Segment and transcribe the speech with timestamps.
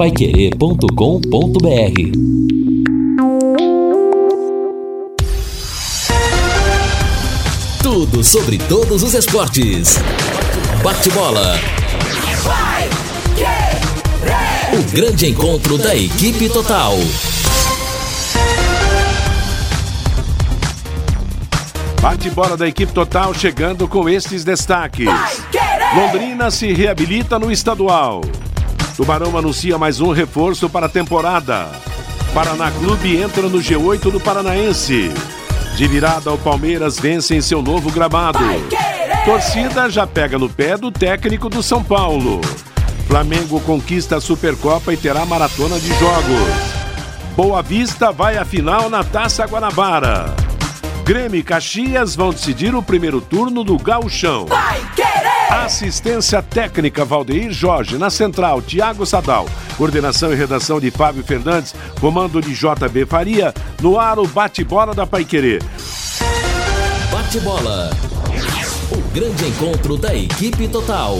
[0.00, 0.88] paiquerê.com.br
[7.82, 9.98] Tudo sobre todos os esportes.
[10.82, 11.54] Bate-bola.
[14.72, 16.94] O grande encontro da equipe total.
[22.00, 25.10] Bate-bola da equipe total chegando com estes destaques.
[25.94, 28.22] Londrina se reabilita no estadual.
[29.00, 31.70] Tubarão anuncia mais um reforço para a temporada.
[32.34, 35.10] Paraná Clube entra no G8 do Paranaense.
[35.74, 38.40] De virada, o Palmeiras vence em seu novo gramado.
[39.24, 42.42] Torcida já pega no pé do técnico do São Paulo.
[43.06, 46.54] Flamengo conquista a Supercopa e terá maratona de jogos.
[47.34, 50.36] Boa Vista vai à final na Taça Guanabara.
[51.06, 54.44] Grêmio e Caxias vão decidir o primeiro turno do Gauchão.
[55.50, 62.40] Assistência técnica Valdeir Jorge, na central Tiago Sadal, coordenação e redação de Fábio Fernandes, comando
[62.40, 65.58] de JB Faria, no ar o bate-bola da Paiquerê.
[67.10, 67.90] Bate-bola.
[68.92, 71.16] O grande encontro da equipe total.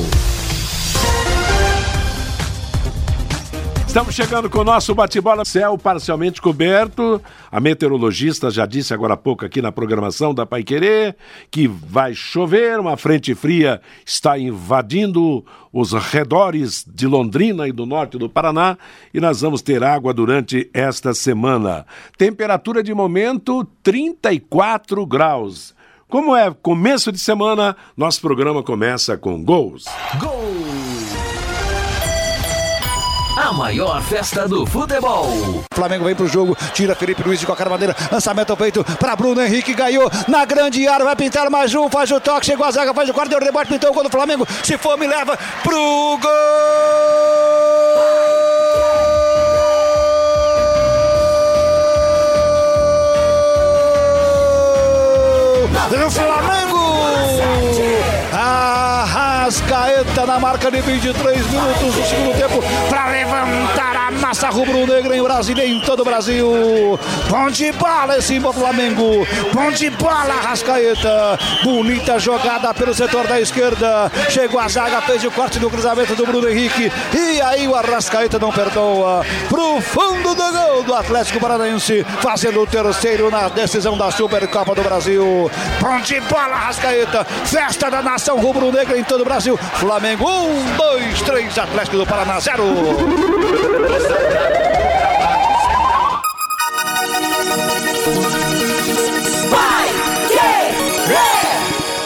[3.90, 5.44] Estamos chegando com o nosso bate-bola.
[5.44, 7.20] Céu parcialmente coberto.
[7.50, 11.16] A meteorologista já disse agora há pouco aqui na programação da Pai Querer
[11.50, 12.78] que vai chover.
[12.78, 18.78] Uma frente fria está invadindo os redores de Londrina e do norte do Paraná
[19.12, 21.84] e nós vamos ter água durante esta semana.
[22.16, 25.74] Temperatura de momento 34 graus.
[26.08, 29.84] Como é começo de semana, nosso programa começa com gols.
[30.20, 30.49] Gol!
[33.36, 35.64] A maior festa do futebol.
[35.72, 39.40] Flamengo vem pro jogo, tira Felipe Luiz de qualquer maneira, lançamento ao peito para Bruno
[39.40, 42.92] Henrique, ganhou na grande área, vai pintar mais um, faz o toque, chegou a zaga,
[42.92, 47.30] faz o quarto, deu o rebote, pintou o Flamengo, se for me leva pro gol!
[56.00, 56.80] do Flamengo!
[58.32, 65.22] Arrascaeta na marca de 23 minutos do segundo tempo para levantar a massa rubro-negra em
[65.22, 66.98] Brasília em todo o Brasil.
[67.28, 69.26] Bom de bola esse Flamengo.
[69.54, 71.38] Bom de bola Arrascaeta.
[71.62, 74.10] Bonita jogada pelo setor da esquerda.
[74.28, 76.92] Chegou a zaga, fez o corte do cruzamento do Bruno Henrique.
[77.14, 79.24] E aí o Arrascaeta não perdoa.
[79.48, 84.82] Pro fundo do gol do Atlético Paranaense, fazendo o terceiro na decisão da Supercopa do
[84.82, 85.50] Brasil.
[85.80, 87.24] Bom de bola Arrascaeta.
[87.24, 89.56] Festa da nação rubro-negra em todo o Brasil.
[89.56, 92.64] Flamengo 1, 2, 3, Atlético do Paraná 0.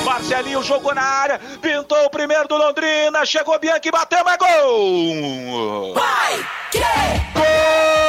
[0.04, 5.94] Marcelinho jogou na área, pintou o primeiro do Londrina, chegou Bianchi, bateu, mas gol!
[5.94, 6.78] Vai, que...
[7.34, 8.03] Gol,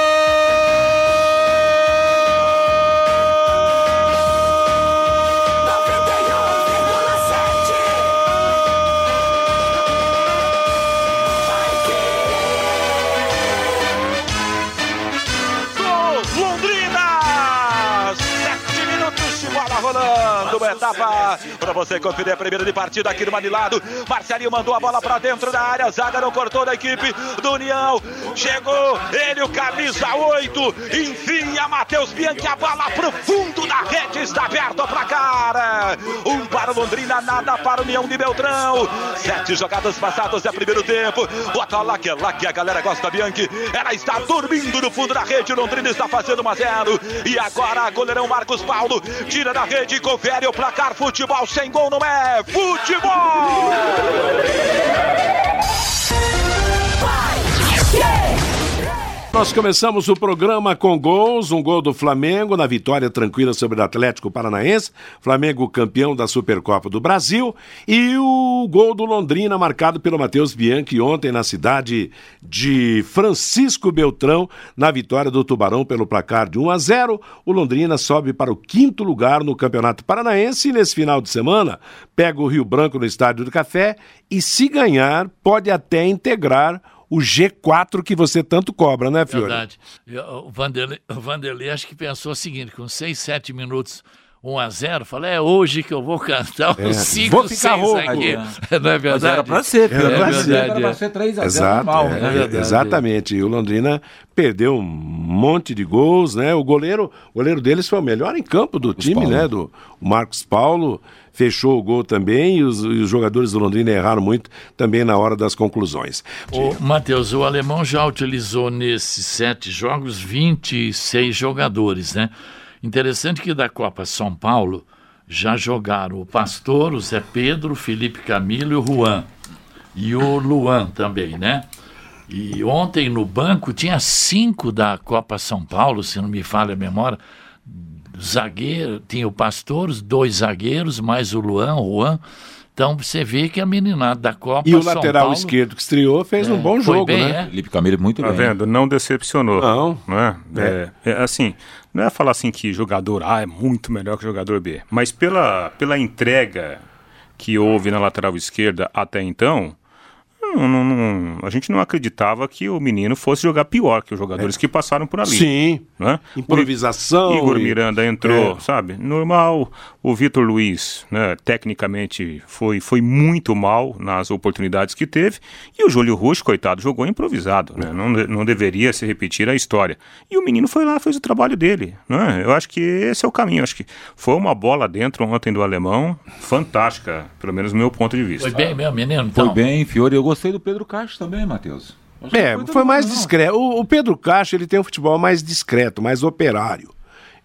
[21.76, 23.82] você conferir a primeira de partida aqui no Manilado.
[24.10, 28.02] Marcelinho mandou a bola para dentro da área, zaga não cortou da equipe do União.
[28.36, 34.20] Chegou ele, o camisa 8, enfim, a Matheus Bianchi, a bola pro fundo da rede,
[34.20, 35.98] está aberto o placar.
[36.26, 38.88] Um para o Londrina, nada para o União de Beltrão.
[39.18, 41.28] Sete jogadas passadas é primeiro tempo.
[41.54, 43.50] Bota lá que lá que a galera gosta, Bianchi.
[43.74, 47.00] Ela está dormindo no fundo da rede, Londrina está fazendo 1 a 0.
[47.26, 50.94] E agora, goleirão Marcos Paulo tira da rede, confere o placar.
[50.94, 53.72] Futebol sem gol não é futebol!
[59.36, 63.84] Nós começamos o programa com gols, um gol do Flamengo na vitória tranquila sobre o
[63.84, 67.54] Atlético Paranaense, Flamengo campeão da Supercopa do Brasil,
[67.86, 74.50] e o gol do Londrina marcado pelo Matheus Bianchi ontem na cidade de Francisco Beltrão,
[74.76, 77.22] na vitória do Tubarão pelo placar de 1 a 0.
[77.46, 81.78] O Londrina sobe para o quinto lugar no Campeonato Paranaense e nesse final de semana
[82.16, 83.98] pega o Rio Branco no Estádio do Café
[84.32, 89.48] e se ganhar pode até integrar o G4 que você tanto cobra, né, Fiore?
[89.48, 89.80] Verdade.
[90.46, 94.04] O Vanderlei, o Vanderlei acho que pensou o seguinte: com 6, 7 minutos,
[94.44, 97.82] 1 a 0 falei, é hoje que eu vou cantar os 5, Vou ficar 6
[97.82, 98.00] rouco.
[98.12, 98.36] aqui.
[98.72, 98.80] É.
[98.80, 99.14] Não é verdade?
[99.14, 100.44] Mas era pra ser, Era é pra verdade.
[100.44, 100.54] ser.
[100.56, 102.50] Era pra ser 3 a 0 Exato, normal, é, né?
[102.54, 103.36] é exatamente.
[103.36, 104.02] E o Londrina
[104.36, 106.54] perdeu um monte de gols, né?
[106.54, 109.30] O goleiro, o goleiro deles foi o melhor em campo do time, Paulo.
[109.30, 109.48] né?
[109.48, 111.02] Do o Marcos Paulo
[111.36, 115.18] fechou o gol também e os, e os jogadores do Londrina erraram muito também na
[115.18, 116.24] hora das conclusões.
[116.52, 122.30] O Matheus, o alemão já utilizou nesses sete jogos 26 jogadores, né?
[122.82, 124.86] Interessante que da Copa São Paulo
[125.28, 129.26] já jogaram o Pastor, o Zé Pedro, o Felipe Camilo e o Juan.
[129.94, 131.64] E o Luan também, né?
[132.30, 136.78] E ontem no banco tinha cinco da Copa São Paulo, se não me falha a
[136.78, 137.20] memória.
[138.22, 142.20] Zagueiro, tinha o Pastor, os dois zagueiros, mais o Luan, o Juan.
[142.74, 145.82] Então você vê que a meninada da Copa E o São lateral Paulo, esquerdo que
[145.82, 147.44] estreou fez um bom jogo, bem, né?
[147.44, 147.46] é?
[147.46, 148.38] Felipe Camilo muito Tá bem.
[148.38, 148.66] vendo?
[148.66, 149.62] Não decepcionou.
[149.62, 149.98] Não.
[150.06, 150.36] Não é?
[150.58, 151.54] É, é assim,
[151.94, 155.70] não é falar assim que jogador A é muito melhor que jogador B, mas pela,
[155.78, 156.80] pela entrega
[157.38, 159.74] que houve na lateral esquerda até então,
[160.54, 164.20] não- não- não- a gente não acreditava que o menino fosse jogar pior que os
[164.20, 165.30] jogadores que passaram por ali.
[165.38, 165.82] Sim.
[165.98, 166.20] não é?
[166.36, 167.38] Improvisação.
[167.38, 168.60] Igor e- Miranda entrou, É.
[168.60, 168.98] sabe?
[169.00, 169.72] Normal.
[170.04, 175.40] O Vitor Luiz, né, tecnicamente foi, foi muito mal nas oportunidades que teve.
[175.80, 177.92] E o Júlio Rush, coitado, jogou improvisado, né?
[177.94, 179.98] Não, não deveria se repetir a história.
[180.30, 182.42] E o menino foi lá, fez o trabalho dele, né?
[182.44, 183.60] Eu acho que esse é o caminho.
[183.60, 187.90] Eu acho que foi uma bola dentro ontem do alemão, fantástica, pelo menos do meu
[187.90, 188.50] ponto de vista.
[188.50, 189.24] Foi bem, meu menino?
[189.24, 190.16] Então, Foi bem, Fiore.
[190.16, 191.96] Eu gostei do Pedro Castro também, Matheus.
[192.32, 193.14] É, não foi mais não.
[193.14, 193.56] discreto.
[193.56, 196.94] O, o Pedro Castro, ele tem um futebol mais discreto, mais operário.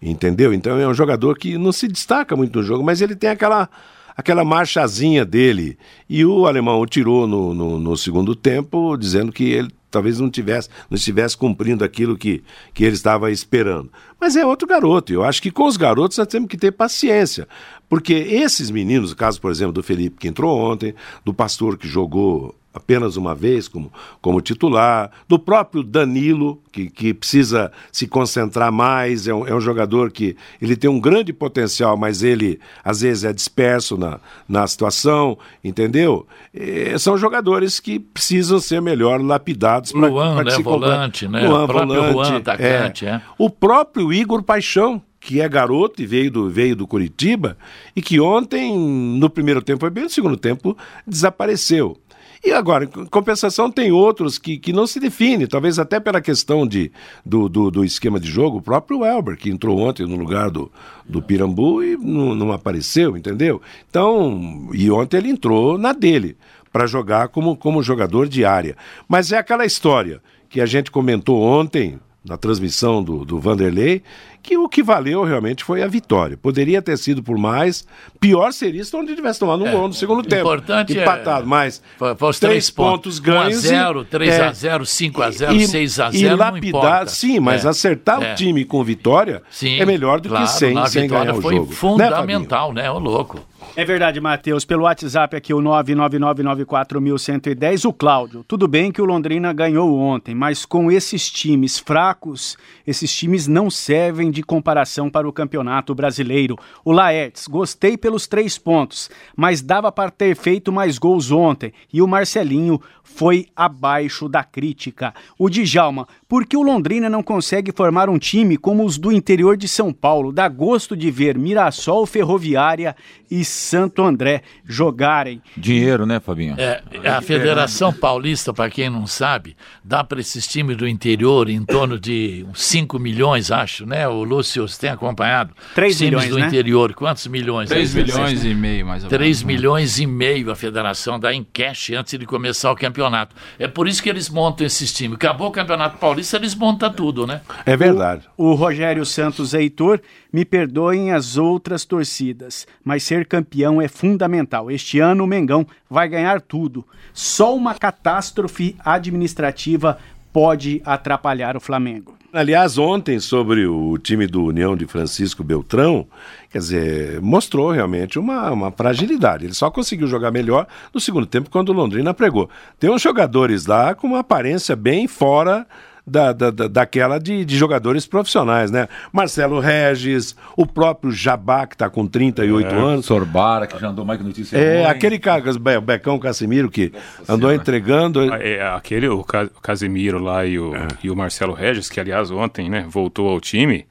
[0.01, 0.53] Entendeu?
[0.53, 3.69] Então é um jogador que não se destaca muito no jogo, mas ele tem aquela,
[4.17, 5.77] aquela marchazinha dele.
[6.09, 10.29] E o alemão o tirou no, no, no segundo tempo, dizendo que ele talvez não
[10.29, 12.41] tivesse, não estivesse cumprindo aquilo que,
[12.73, 13.91] que ele estava esperando.
[14.19, 15.13] Mas é outro garoto.
[15.13, 17.47] Eu acho que com os garotos nós temos que ter paciência.
[17.89, 20.95] Porque esses meninos, o caso, por exemplo, do Felipe que entrou ontem,
[21.25, 23.91] do Pastor que jogou apenas uma vez como,
[24.21, 29.59] como titular, do próprio Danilo, que, que precisa se concentrar mais, é um, é um
[29.59, 34.65] jogador que ele tem um grande potencial, mas ele às vezes é disperso na, na
[34.67, 36.25] situação, entendeu?
[36.53, 41.47] Eh, são jogadores que precisam ser melhor lapidados para Luan, né, volante, né?
[41.47, 43.21] O próprio Luan, atacante, é.
[43.37, 47.55] O próprio Igor Paixão, que é garoto e veio do, veio do Curitiba,
[47.95, 50.75] e que ontem, no primeiro tempo foi bem, no segundo tempo
[51.07, 51.95] desapareceu.
[52.43, 56.65] E agora, em compensação, tem outros que, que não se definem, talvez até pela questão
[56.65, 56.91] de,
[57.23, 60.71] do, do, do esquema de jogo, o próprio Elber, que entrou ontem no lugar do,
[61.07, 63.61] do Pirambu e não, não apareceu, entendeu?
[63.87, 66.35] Então, e ontem ele entrou na dele,
[66.71, 68.75] para jogar como, como jogador de área.
[69.07, 74.03] Mas é aquela história que a gente comentou ontem, na transmissão do, do Vanderlei,
[74.43, 76.37] que o que valeu realmente foi a vitória.
[76.37, 77.83] Poderia ter sido por mais,
[78.19, 80.41] pior seria se onde tivesse tomado um gol no segundo tempo.
[80.41, 83.63] importante é- Empatado, mas Foi, foi os três três pontos, ganhos.
[83.63, 88.33] 1x0, e- 3x0, 5x0, e- 6x0, E não lapidar, sim, mas É, acertar é.
[88.33, 91.55] o time com vitória Sim, é melhor do claro, que sem, sem ganhar o foi
[91.55, 91.69] jogo.
[91.69, 93.39] Né, fundamental, né, ô louco.
[93.73, 94.65] É verdade, Matheus.
[94.65, 98.43] Pelo WhatsApp aqui, o 999941110, o Cláudio.
[98.45, 103.69] Tudo bem que o Londrina ganhou ontem, mas com esses times fracos, esses times não
[103.69, 106.57] servem de comparação para o Campeonato Brasileiro.
[106.83, 111.71] O Laertes, gostei pelos três pontos, mas dava para ter feito mais gols ontem.
[111.93, 115.13] E o Marcelinho foi abaixo da crítica.
[115.39, 119.55] O Djalma, por que o Londrina não consegue formar um time como os do interior
[119.55, 120.33] de São Paulo?
[120.33, 122.93] Dá gosto de ver Mirassol, Ferroviária
[123.29, 125.41] e Santo André jogarem.
[125.55, 126.55] Dinheiro, né, Fabinho?
[126.57, 131.63] É, a Federação Paulista, para quem não sabe, dá para esses times do interior em
[131.63, 134.07] torno de uns 5 milhões, acho, né?
[134.07, 135.53] O Lúcio você tem acompanhado.
[135.75, 136.47] Três Os times milhões, do né?
[136.47, 137.69] interior, quantos milhões?
[137.69, 139.17] 3 Aí, milhões e meio, mais ou menos.
[139.23, 143.35] 3 milhões e meio a federação dá em cash antes de começar o campeonato.
[143.59, 145.15] É por isso que eles montam esses times.
[145.15, 147.41] Acabou o Campeonato Paulista, eles montam tudo, né?
[147.65, 148.23] É verdade.
[148.35, 154.71] O Rogério Santos Heitor, me perdoem as outras torcidas, mas ser campeão é fundamental.
[154.71, 156.85] Este ano o Mengão vai ganhar tudo.
[157.13, 159.97] Só uma catástrofe administrativa
[160.31, 162.21] pode atrapalhar o Flamengo.
[162.33, 166.07] Aliás, ontem, sobre o time do União de Francisco Beltrão,
[166.49, 169.43] quer dizer, mostrou realmente uma, uma fragilidade.
[169.43, 172.49] Ele só conseguiu jogar melhor no segundo tempo quando o Londrina pregou.
[172.79, 175.67] Tem uns jogadores lá com uma aparência bem fora
[176.05, 178.87] da, da, da- daquela de, de jogadores profissionais, né?
[179.11, 183.05] Marcelo Regis, o próprio Jabá, que está com 38 anos.
[183.05, 184.57] Sorbara, que já andou mais que notícia.
[184.57, 184.85] É, ruim.
[184.91, 186.91] aquele cara, Be- Becão Casimiro, que
[187.23, 187.55] andou Senhora.
[187.55, 188.33] entregando.
[188.35, 192.31] É, aquele, o Ca- o Casemiro lá e o, e o Marcelo Regis, que aliás
[192.31, 193.85] ontem né, voltou ao time.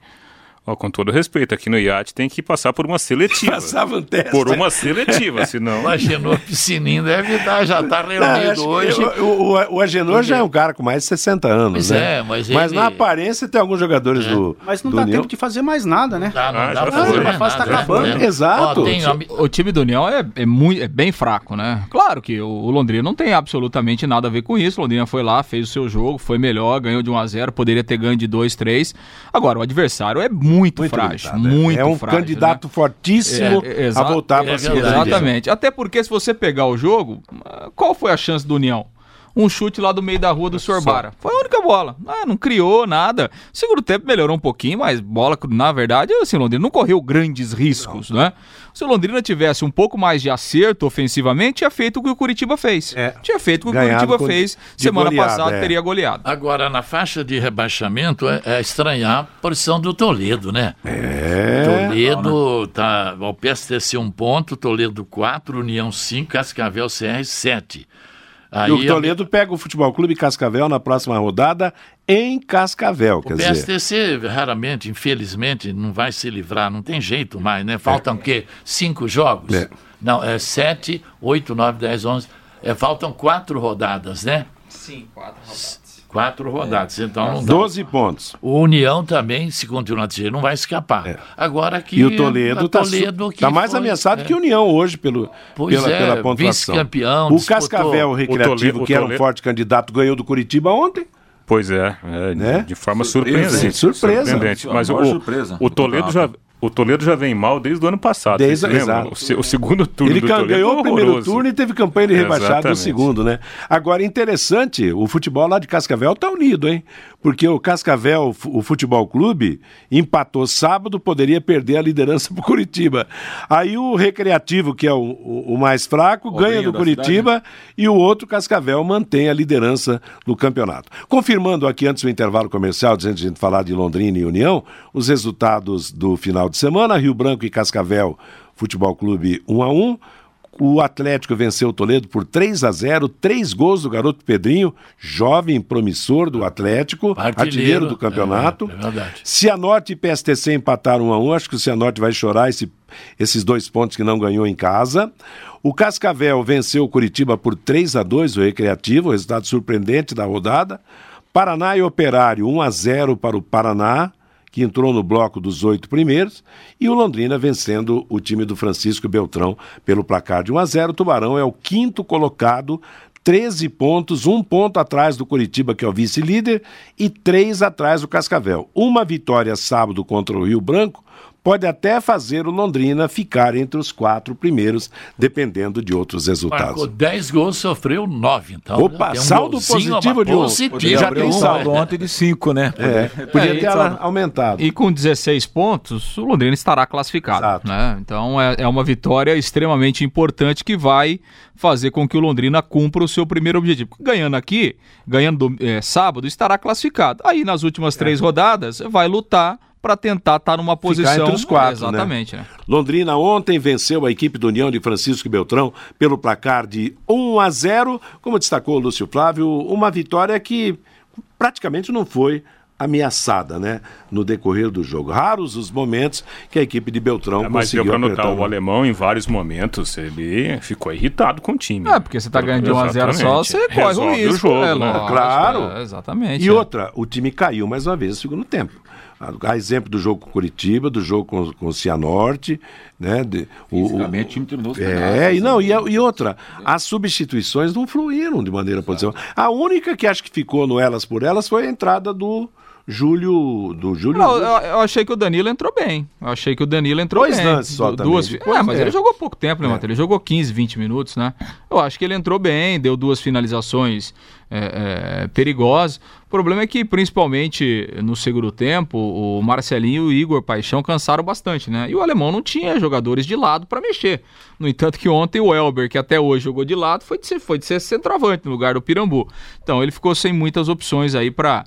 [0.65, 3.53] Ó, com todo respeito, aqui no iate tem que passar por uma seletiva.
[3.53, 4.29] Passava um teste.
[4.29, 5.83] Por uma seletiva, senão.
[5.83, 9.01] O Agenor Piscininho deve estar, já está reunido hoje.
[9.19, 12.19] O, o, o Agenor já é um cara com mais de 60 anos, Pois né?
[12.19, 14.55] é, mas Mas ele- na aparência tem alguns jogadores do.
[14.63, 15.17] Mas não do dá União.
[15.17, 16.29] tempo de fazer mais nada, né?
[16.31, 16.91] Tá, não Ah, dá foi.
[16.91, 17.73] fazer A fase tá né?
[17.73, 18.21] acabando.
[18.21, 18.25] É.
[18.25, 18.81] Exato.
[18.81, 21.85] Ó, tem- O time do União é, é, muito, é bem fraco, né?
[21.89, 24.79] Claro que o, o Londrina não tem absolutamente nada a ver com isso.
[24.79, 27.51] O Londrina foi lá, fez o seu jogo, foi melhor, ganhou de 1 a 0
[27.51, 28.93] poderia ter ganho de 2, 3.
[29.33, 31.51] Agora, o adversário é muito, Muito frágil, limitado, é.
[31.61, 32.19] muito É um frágil.
[32.19, 32.73] candidato né?
[32.73, 34.79] fortíssimo É, é, a voltar para é a verdade.
[34.81, 35.01] divisão.
[35.05, 35.49] Exatamente.
[35.49, 37.21] Até porque se você pegar o jogo,
[37.75, 38.85] qual foi a chance do União?
[39.35, 41.13] Um chute lá do meio da rua do Sorbara.
[41.19, 41.95] Foi a única bola.
[42.07, 43.31] Ah, não criou nada.
[43.53, 47.53] Segundo tempo melhorou um pouquinho, mas bola, na verdade, assim, o Londrina não correu grandes
[47.53, 48.33] riscos, né?
[48.73, 52.15] Se o Londrina tivesse um pouco mais de acerto ofensivamente, tinha feito o que o
[52.15, 52.93] Curitiba fez.
[52.95, 53.13] É.
[53.21, 55.59] Tinha feito o que o Curitiba com- fez semana goleada, passada, é.
[55.59, 56.21] teria goleado.
[56.23, 60.75] Agora, na faixa de rebaixamento, é, é estranhar a posição do Toledo, né?
[60.85, 61.63] É.
[61.87, 67.87] Toledo tá ao PSTC um ponto, Toledo 4, União 5, Cascavel CR 7.
[68.51, 71.73] Aí E o Toledo pega o Futebol Clube Cascavel na próxima rodada
[72.05, 73.53] em Cascavel, quer o dizer.
[73.53, 77.77] PSTC raramente, infelizmente, não vai se livrar, não tem jeito mais, né?
[77.77, 78.45] Faltam o quê?
[78.65, 79.55] Cinco jogos?
[79.55, 79.69] É.
[80.01, 82.27] Não, é sete, oito, nove, dez, onze.
[82.61, 84.45] É, faltam quatro rodadas, né?
[84.67, 85.39] Sim, quatro
[86.11, 87.53] Quatro rodadas, então não dá.
[87.53, 88.35] 12 pontos.
[88.41, 91.19] O União também, se continuar desse jeito, não vai escapar.
[91.37, 91.99] Agora aqui.
[91.99, 94.25] E o Toledo está Toledo que mais foi- ameaçado é.
[94.25, 96.35] que o União hoje pelo, Pois pela, é, pela pontuação.
[96.75, 100.69] vice-campeão, O disputou- Cascavel O Recreativo, Toledo- que era um forte candidato, ganhou do Curitiba
[100.71, 101.07] ontem.
[101.45, 102.59] Pois é, é, Né?
[102.59, 103.73] de, de forma Surpresa, surpreendente.
[103.73, 104.31] sim, surpresa.
[104.31, 104.67] surpreendente.
[104.67, 106.29] Mas o, surpresa o do Toledo já.
[106.61, 108.37] O Toledo já vem mal desde o ano passado.
[108.37, 108.67] Desde-.
[109.11, 111.31] O, se- o segundo turno Ele do Toledo ganhou o primeiro horroroso.
[111.31, 113.39] turno e teve campanha de rebaixado no segundo, né?
[113.69, 116.83] Agora, interessante, o futebol lá de Cascavel tá unido, hein?
[117.21, 119.59] Porque o Cascavel, o futebol clube,
[119.91, 123.07] empatou sábado, poderia perder a liderança pro Curitiba.
[123.49, 127.43] Aí o Recreativo, que é o, o- o mais fraco, ganha do Curitiba
[127.77, 130.89] e o outro, Cascavel, mantém a liderança do campeonato.
[131.07, 134.63] Confirmando aqui antes do intervalo comercial, antes de a gente falar de Londrina e União,
[134.93, 138.17] os resultados do final de semana, Rio Branco e Cascavel,
[138.55, 139.97] Futebol Clube 1 a 1
[140.59, 145.61] o Atlético venceu o Toledo por 3 a 0, três gols do garoto Pedrinho, jovem
[145.61, 148.69] promissor do Atlético, Artilheiro, artilheiro do campeonato.
[148.69, 149.13] é, é verdade.
[149.23, 152.69] Cianorte e PSTC empataram 1 a 1, acho que o Cianorte vai chorar esse-
[153.17, 155.11] esses dois pontos que não ganhou em casa.
[155.63, 160.81] O Cascavel venceu o Curitiba por 3 a 2, o Recreativo, resultado surpreendente da rodada.
[161.31, 164.11] Paraná e Operário 1 a 0 para o Paraná
[164.51, 166.43] que entrou no bloco dos oito primeiros,
[166.79, 170.91] e o Londrina vencendo o time do Francisco Beltrão pelo placar de 1 a 0.
[170.91, 172.81] O Tubarão é o quinto colocado,
[173.23, 176.63] 13 pontos, um ponto atrás do Curitiba, que é o vice-líder,
[176.97, 178.69] e três atrás do Cascavel.
[178.73, 181.03] Uma vitória sábado contra o Rio Branco
[181.43, 186.65] pode até fazer o Londrina ficar entre os quatro primeiros, dependendo de outros resultados.
[186.67, 188.53] Marcou 10 gols, sofreu 9.
[188.55, 190.41] Então, Opa, um saldo positivo de um.
[190.43, 190.79] positivo.
[190.79, 191.63] Já tem um saldo.
[191.65, 192.73] saldo ontem de 5, né?
[192.77, 194.61] É, podia É, ter então- aumentado.
[194.61, 197.45] E com 16 pontos, o Londrina estará classificado.
[197.45, 197.67] Exato.
[197.67, 197.97] Né?
[197.99, 201.19] Então é, é uma vitória extremamente importante que vai
[201.55, 203.89] fazer com que o Londrina cumpra o seu primeiro objetivo.
[203.99, 204.75] Ganhando aqui,
[205.07, 207.21] ganhando é, sábado, estará classificado.
[207.25, 211.23] Aí nas últimas três rodadas, vai lutar para tentar estar numa posição.
[211.25, 211.97] entre os quatro, né?
[211.97, 212.35] Exatamente.
[212.35, 212.45] né?
[212.67, 217.49] Londrina ontem venceu a equipe do União de Francisco Beltrão pelo placar de 1 a
[217.49, 220.77] 0, como destacou o Lúcio Flávio, uma vitória que
[221.37, 222.43] praticamente não foi
[222.77, 225.11] ameaçada, né, no decorrer do jogo.
[225.11, 228.43] Raros os momentos que a equipe de Beltrão É, mas deu conseguiu pra notar, o
[228.43, 231.87] alemão em vários momentos, ele ficou irritado com o time.
[231.87, 234.37] É, porque você tá ganhando de 1 a 0 só, você corre o risco.
[234.47, 234.73] jogo, é, né?
[234.73, 235.71] lógico, Claro.
[235.77, 236.43] é, exatamente.
[236.43, 236.51] E é.
[236.51, 238.73] outra, o time caiu mais uma vez no segundo tempo.
[239.41, 242.59] A exemplo do jogo com Curitiba, do jogo com, com o Cianorte,
[242.99, 243.23] né?
[243.23, 245.65] De, o- o, time terminou É, e não, né?
[245.65, 246.35] e, a- e outra,
[246.65, 249.13] as substituições não fluíram de maneira positiva.
[249.35, 252.49] A única que acho que ficou no elas por elas foi a entrada do
[252.87, 254.19] Júlio, do Júlio.
[254.19, 256.09] Não, eu, eu achei que o Danilo entrou bem.
[256.19, 257.45] Eu achei que o Danilo entrou Dois bem.
[257.45, 258.81] lances só Du- também, duas depois, É, mas é.
[258.81, 259.71] ele jogou pouco tempo, né, É.
[259.71, 259.89] Matheus?
[259.91, 261.33] Ele jogou 15, 20 minutos, né?
[261.69, 264.13] Eu acho que ele entrou bem, deu duas finalizações
[264.51, 265.99] é, é, perigosas.
[266.27, 271.23] O problema é que, principalmente no segundo tempo, o Marcelinho e o Igor Paixão cansaram
[271.23, 271.87] bastante, né?
[271.89, 274.21] E o alemão não tinha jogadores de lado para mexer.
[274.57, 277.39] No entanto, que ontem o Elber, que até hoje jogou de lado, foi de ser,
[277.39, 279.27] foi de ser centroavante no lugar do Pirambu.
[279.61, 281.65] Então ele ficou sem muitas opções aí para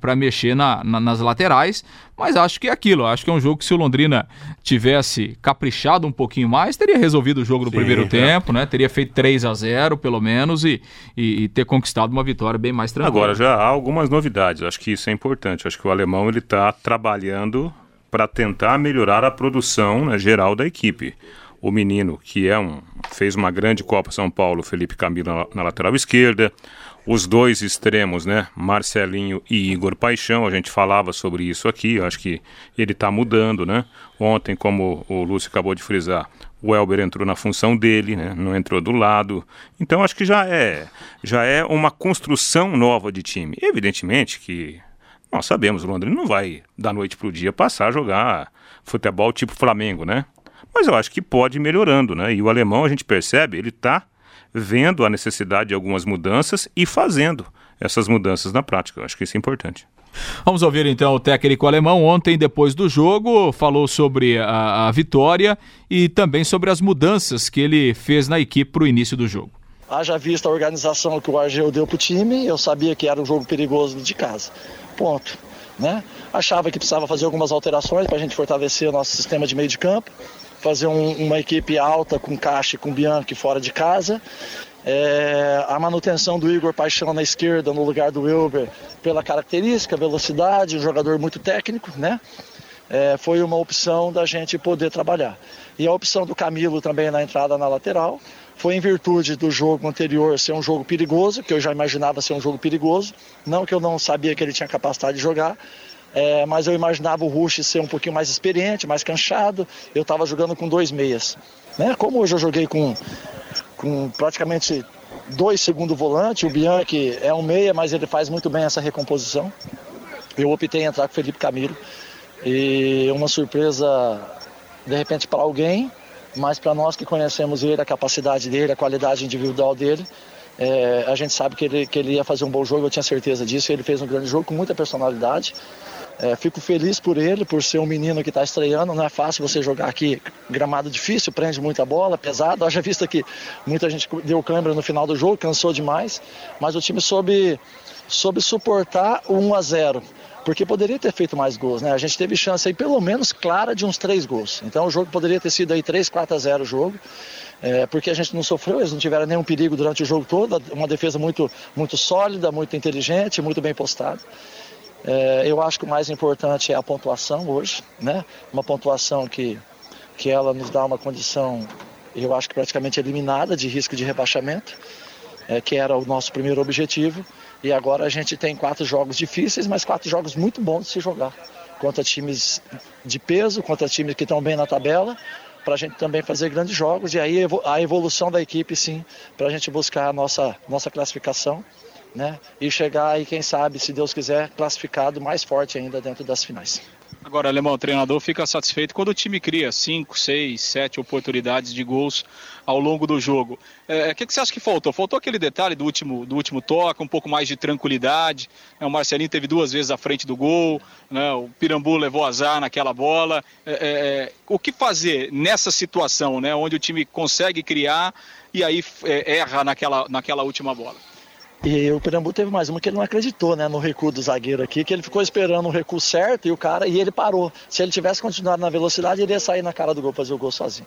[0.00, 1.84] para mexer na, na- nas laterais,
[2.18, 3.06] mas acho que é aquilo.
[3.06, 4.26] Acho que é um jogo que se o Londrina
[4.60, 8.06] tivesse caprichado um pouquinho mais, teria resolvido o jogo no Sim, primeiro é.
[8.06, 8.66] tempo, né?
[8.66, 10.82] Teria feito 3 a 0 pelo menos e,
[11.16, 13.16] e, e ter conquistado uma vitória bem mais tranquila.
[13.16, 15.66] Agora já há algumas novidades, acho que isso é importante.
[15.66, 17.72] Acho que o alemão ele está trabalhando
[18.10, 21.14] para tentar melhorar a produção né, geral da equipe.
[21.60, 22.80] O menino, que é um,
[23.12, 26.52] fez uma grande Copa São Paulo, Felipe Camilo na, na lateral esquerda,
[27.04, 28.48] os dois extremos, né?
[28.54, 32.40] Marcelinho e Igor Paixão, a gente falava sobre isso aqui, acho que
[32.76, 33.86] ele está mudando, né?
[34.20, 36.28] Ontem, como o Lúcio acabou de frisar,
[36.60, 38.34] o Elber entrou na função dele, né?
[38.36, 39.46] Não entrou do lado.
[39.78, 40.88] Então acho que já é,
[41.22, 43.56] já é uma construção nova de time.
[43.62, 44.80] Evidentemente que
[45.30, 48.50] nós sabemos, o Londrina não vai da noite para o dia passar a jogar
[48.82, 50.24] futebol tipo Flamengo, né?
[50.74, 52.34] Mas eu acho que pode ir melhorando, né?
[52.34, 54.04] E o alemão a gente percebe, ele está
[54.52, 57.46] vendo a necessidade de algumas mudanças e fazendo
[57.80, 59.00] essas mudanças na prática.
[59.00, 59.86] Eu acho que isso é importante.
[60.44, 62.04] Vamos ouvir então o técnico alemão.
[62.04, 65.58] Ontem, depois do jogo, falou sobre a, a vitória
[65.90, 69.50] e também sobre as mudanças que ele fez na equipe para o início do jogo.
[69.90, 73.20] Haja vista a organização que o Argel deu para o time, eu sabia que era
[73.20, 74.50] um jogo perigoso de casa.
[74.96, 75.38] Ponto.
[75.78, 76.02] Né?
[76.32, 79.68] Achava que precisava fazer algumas alterações para a gente fortalecer o nosso sistema de meio
[79.68, 80.10] de campo
[80.60, 84.20] fazer um, uma equipe alta com Caixa e com Bianchi fora de casa.
[84.90, 88.70] É, a manutenção do Igor Paixão na esquerda no lugar do Wilber
[89.02, 92.18] pela característica, velocidade, um jogador muito técnico, né?
[92.88, 95.38] É, foi uma opção da gente poder trabalhar.
[95.78, 98.18] E a opção do Camilo também na entrada na lateral
[98.56, 102.32] foi em virtude do jogo anterior ser um jogo perigoso, que eu já imaginava ser
[102.32, 103.12] um jogo perigoso,
[103.44, 105.58] não que eu não sabia que ele tinha capacidade de jogar,
[106.14, 109.68] é, mas eu imaginava o Rush ser um pouquinho mais experiente, mais canchado.
[109.94, 111.36] Eu estava jogando com dois meias.
[111.78, 111.94] Né?
[111.94, 112.96] Como hoje eu joguei com,
[113.78, 114.84] com praticamente
[115.30, 119.50] dois segundo volante, o Bianchi é um meia, mas ele faz muito bem essa recomposição.
[120.36, 121.76] Eu optei em entrar com o Felipe Camilo.
[122.44, 124.20] E uma surpresa,
[124.86, 125.90] de repente, para alguém,
[126.36, 130.06] mas para nós que conhecemos ele, a capacidade dele, a qualidade individual dele,
[130.58, 133.02] é, a gente sabe que ele, que ele ia fazer um bom jogo, eu tinha
[133.02, 133.72] certeza disso.
[133.72, 135.54] Ele fez um grande jogo com muita personalidade.
[136.20, 138.92] É, fico feliz por ele, por ser um menino que está estreando.
[138.92, 140.20] Não é fácil você jogar aqui,
[140.50, 142.64] gramado difícil, prende muita bola, pesado.
[142.64, 143.24] Haja vista que
[143.64, 146.20] muita gente deu câmera no final do jogo, cansou demais.
[146.60, 147.58] Mas o time soube,
[148.08, 150.02] soube suportar o 1 a 0
[150.44, 151.92] porque poderia ter feito mais gols, né?
[151.92, 154.62] A gente teve chance aí, pelo menos clara, de uns três gols.
[154.64, 156.98] Então o jogo poderia ter sido aí 3, 4 a 0 o jogo.
[157.60, 160.62] É, porque a gente não sofreu, eles não tiveram nenhum perigo durante o jogo todo,
[160.72, 164.20] uma defesa muito, muito sólida, muito inteligente, muito bem postada.
[165.04, 168.24] É, eu acho que o mais importante é a pontuação hoje, né?
[168.52, 169.58] Uma pontuação que,
[170.16, 171.66] que ela nos dá uma condição,
[172.14, 174.76] eu acho que praticamente eliminada de risco de rebaixamento,
[175.48, 177.24] é, que era o nosso primeiro objetivo.
[177.62, 181.00] E agora a gente tem quatro jogos difíceis, mas quatro jogos muito bons de se
[181.00, 181.32] jogar.
[181.80, 182.60] Contra times
[183.04, 185.16] de peso, contra times que estão bem na tabela,
[185.64, 187.14] para a gente também fazer grandes jogos.
[187.14, 189.04] E aí a evolução da equipe, sim,
[189.36, 191.64] para a gente buscar a nossa, nossa classificação
[192.14, 192.38] né?
[192.60, 196.80] E chegar aí, quem sabe, se Deus quiser, classificado mais forte ainda dentro das finais.
[197.24, 201.82] Agora, Alemão, o treinador fica satisfeito quando o time cria 5, 6, 7 oportunidades de
[201.82, 202.24] gols
[202.64, 203.58] ao longo do jogo.
[203.88, 204.92] O é, que, que, você acha que faltou?
[204.92, 208.48] Faltou aquele detalhe do último, do último toque, um pouco mais de tranquilidade.
[208.80, 208.86] Né?
[208.86, 211.32] O Marcelinho teve duas vezes à frente do gol, né?
[211.32, 213.44] o Pirambu levou azar naquela bola.
[213.66, 216.54] É, é, é o que fazer nessa situação, né?
[216.54, 218.14] onde o time consegue criar
[218.54, 220.96] e aí é, erra naquela, naquela última bola?
[221.64, 224.62] E o Pirambu teve mais uma que ele não acreditou, né, no recuo do zagueiro
[224.62, 227.52] aqui, que ele ficou esperando o recuo certo e o cara e ele parou.
[227.68, 230.38] Se ele tivesse continuado na velocidade, ele ia sair na cara do gol fazer o
[230.38, 230.86] gol sozinho.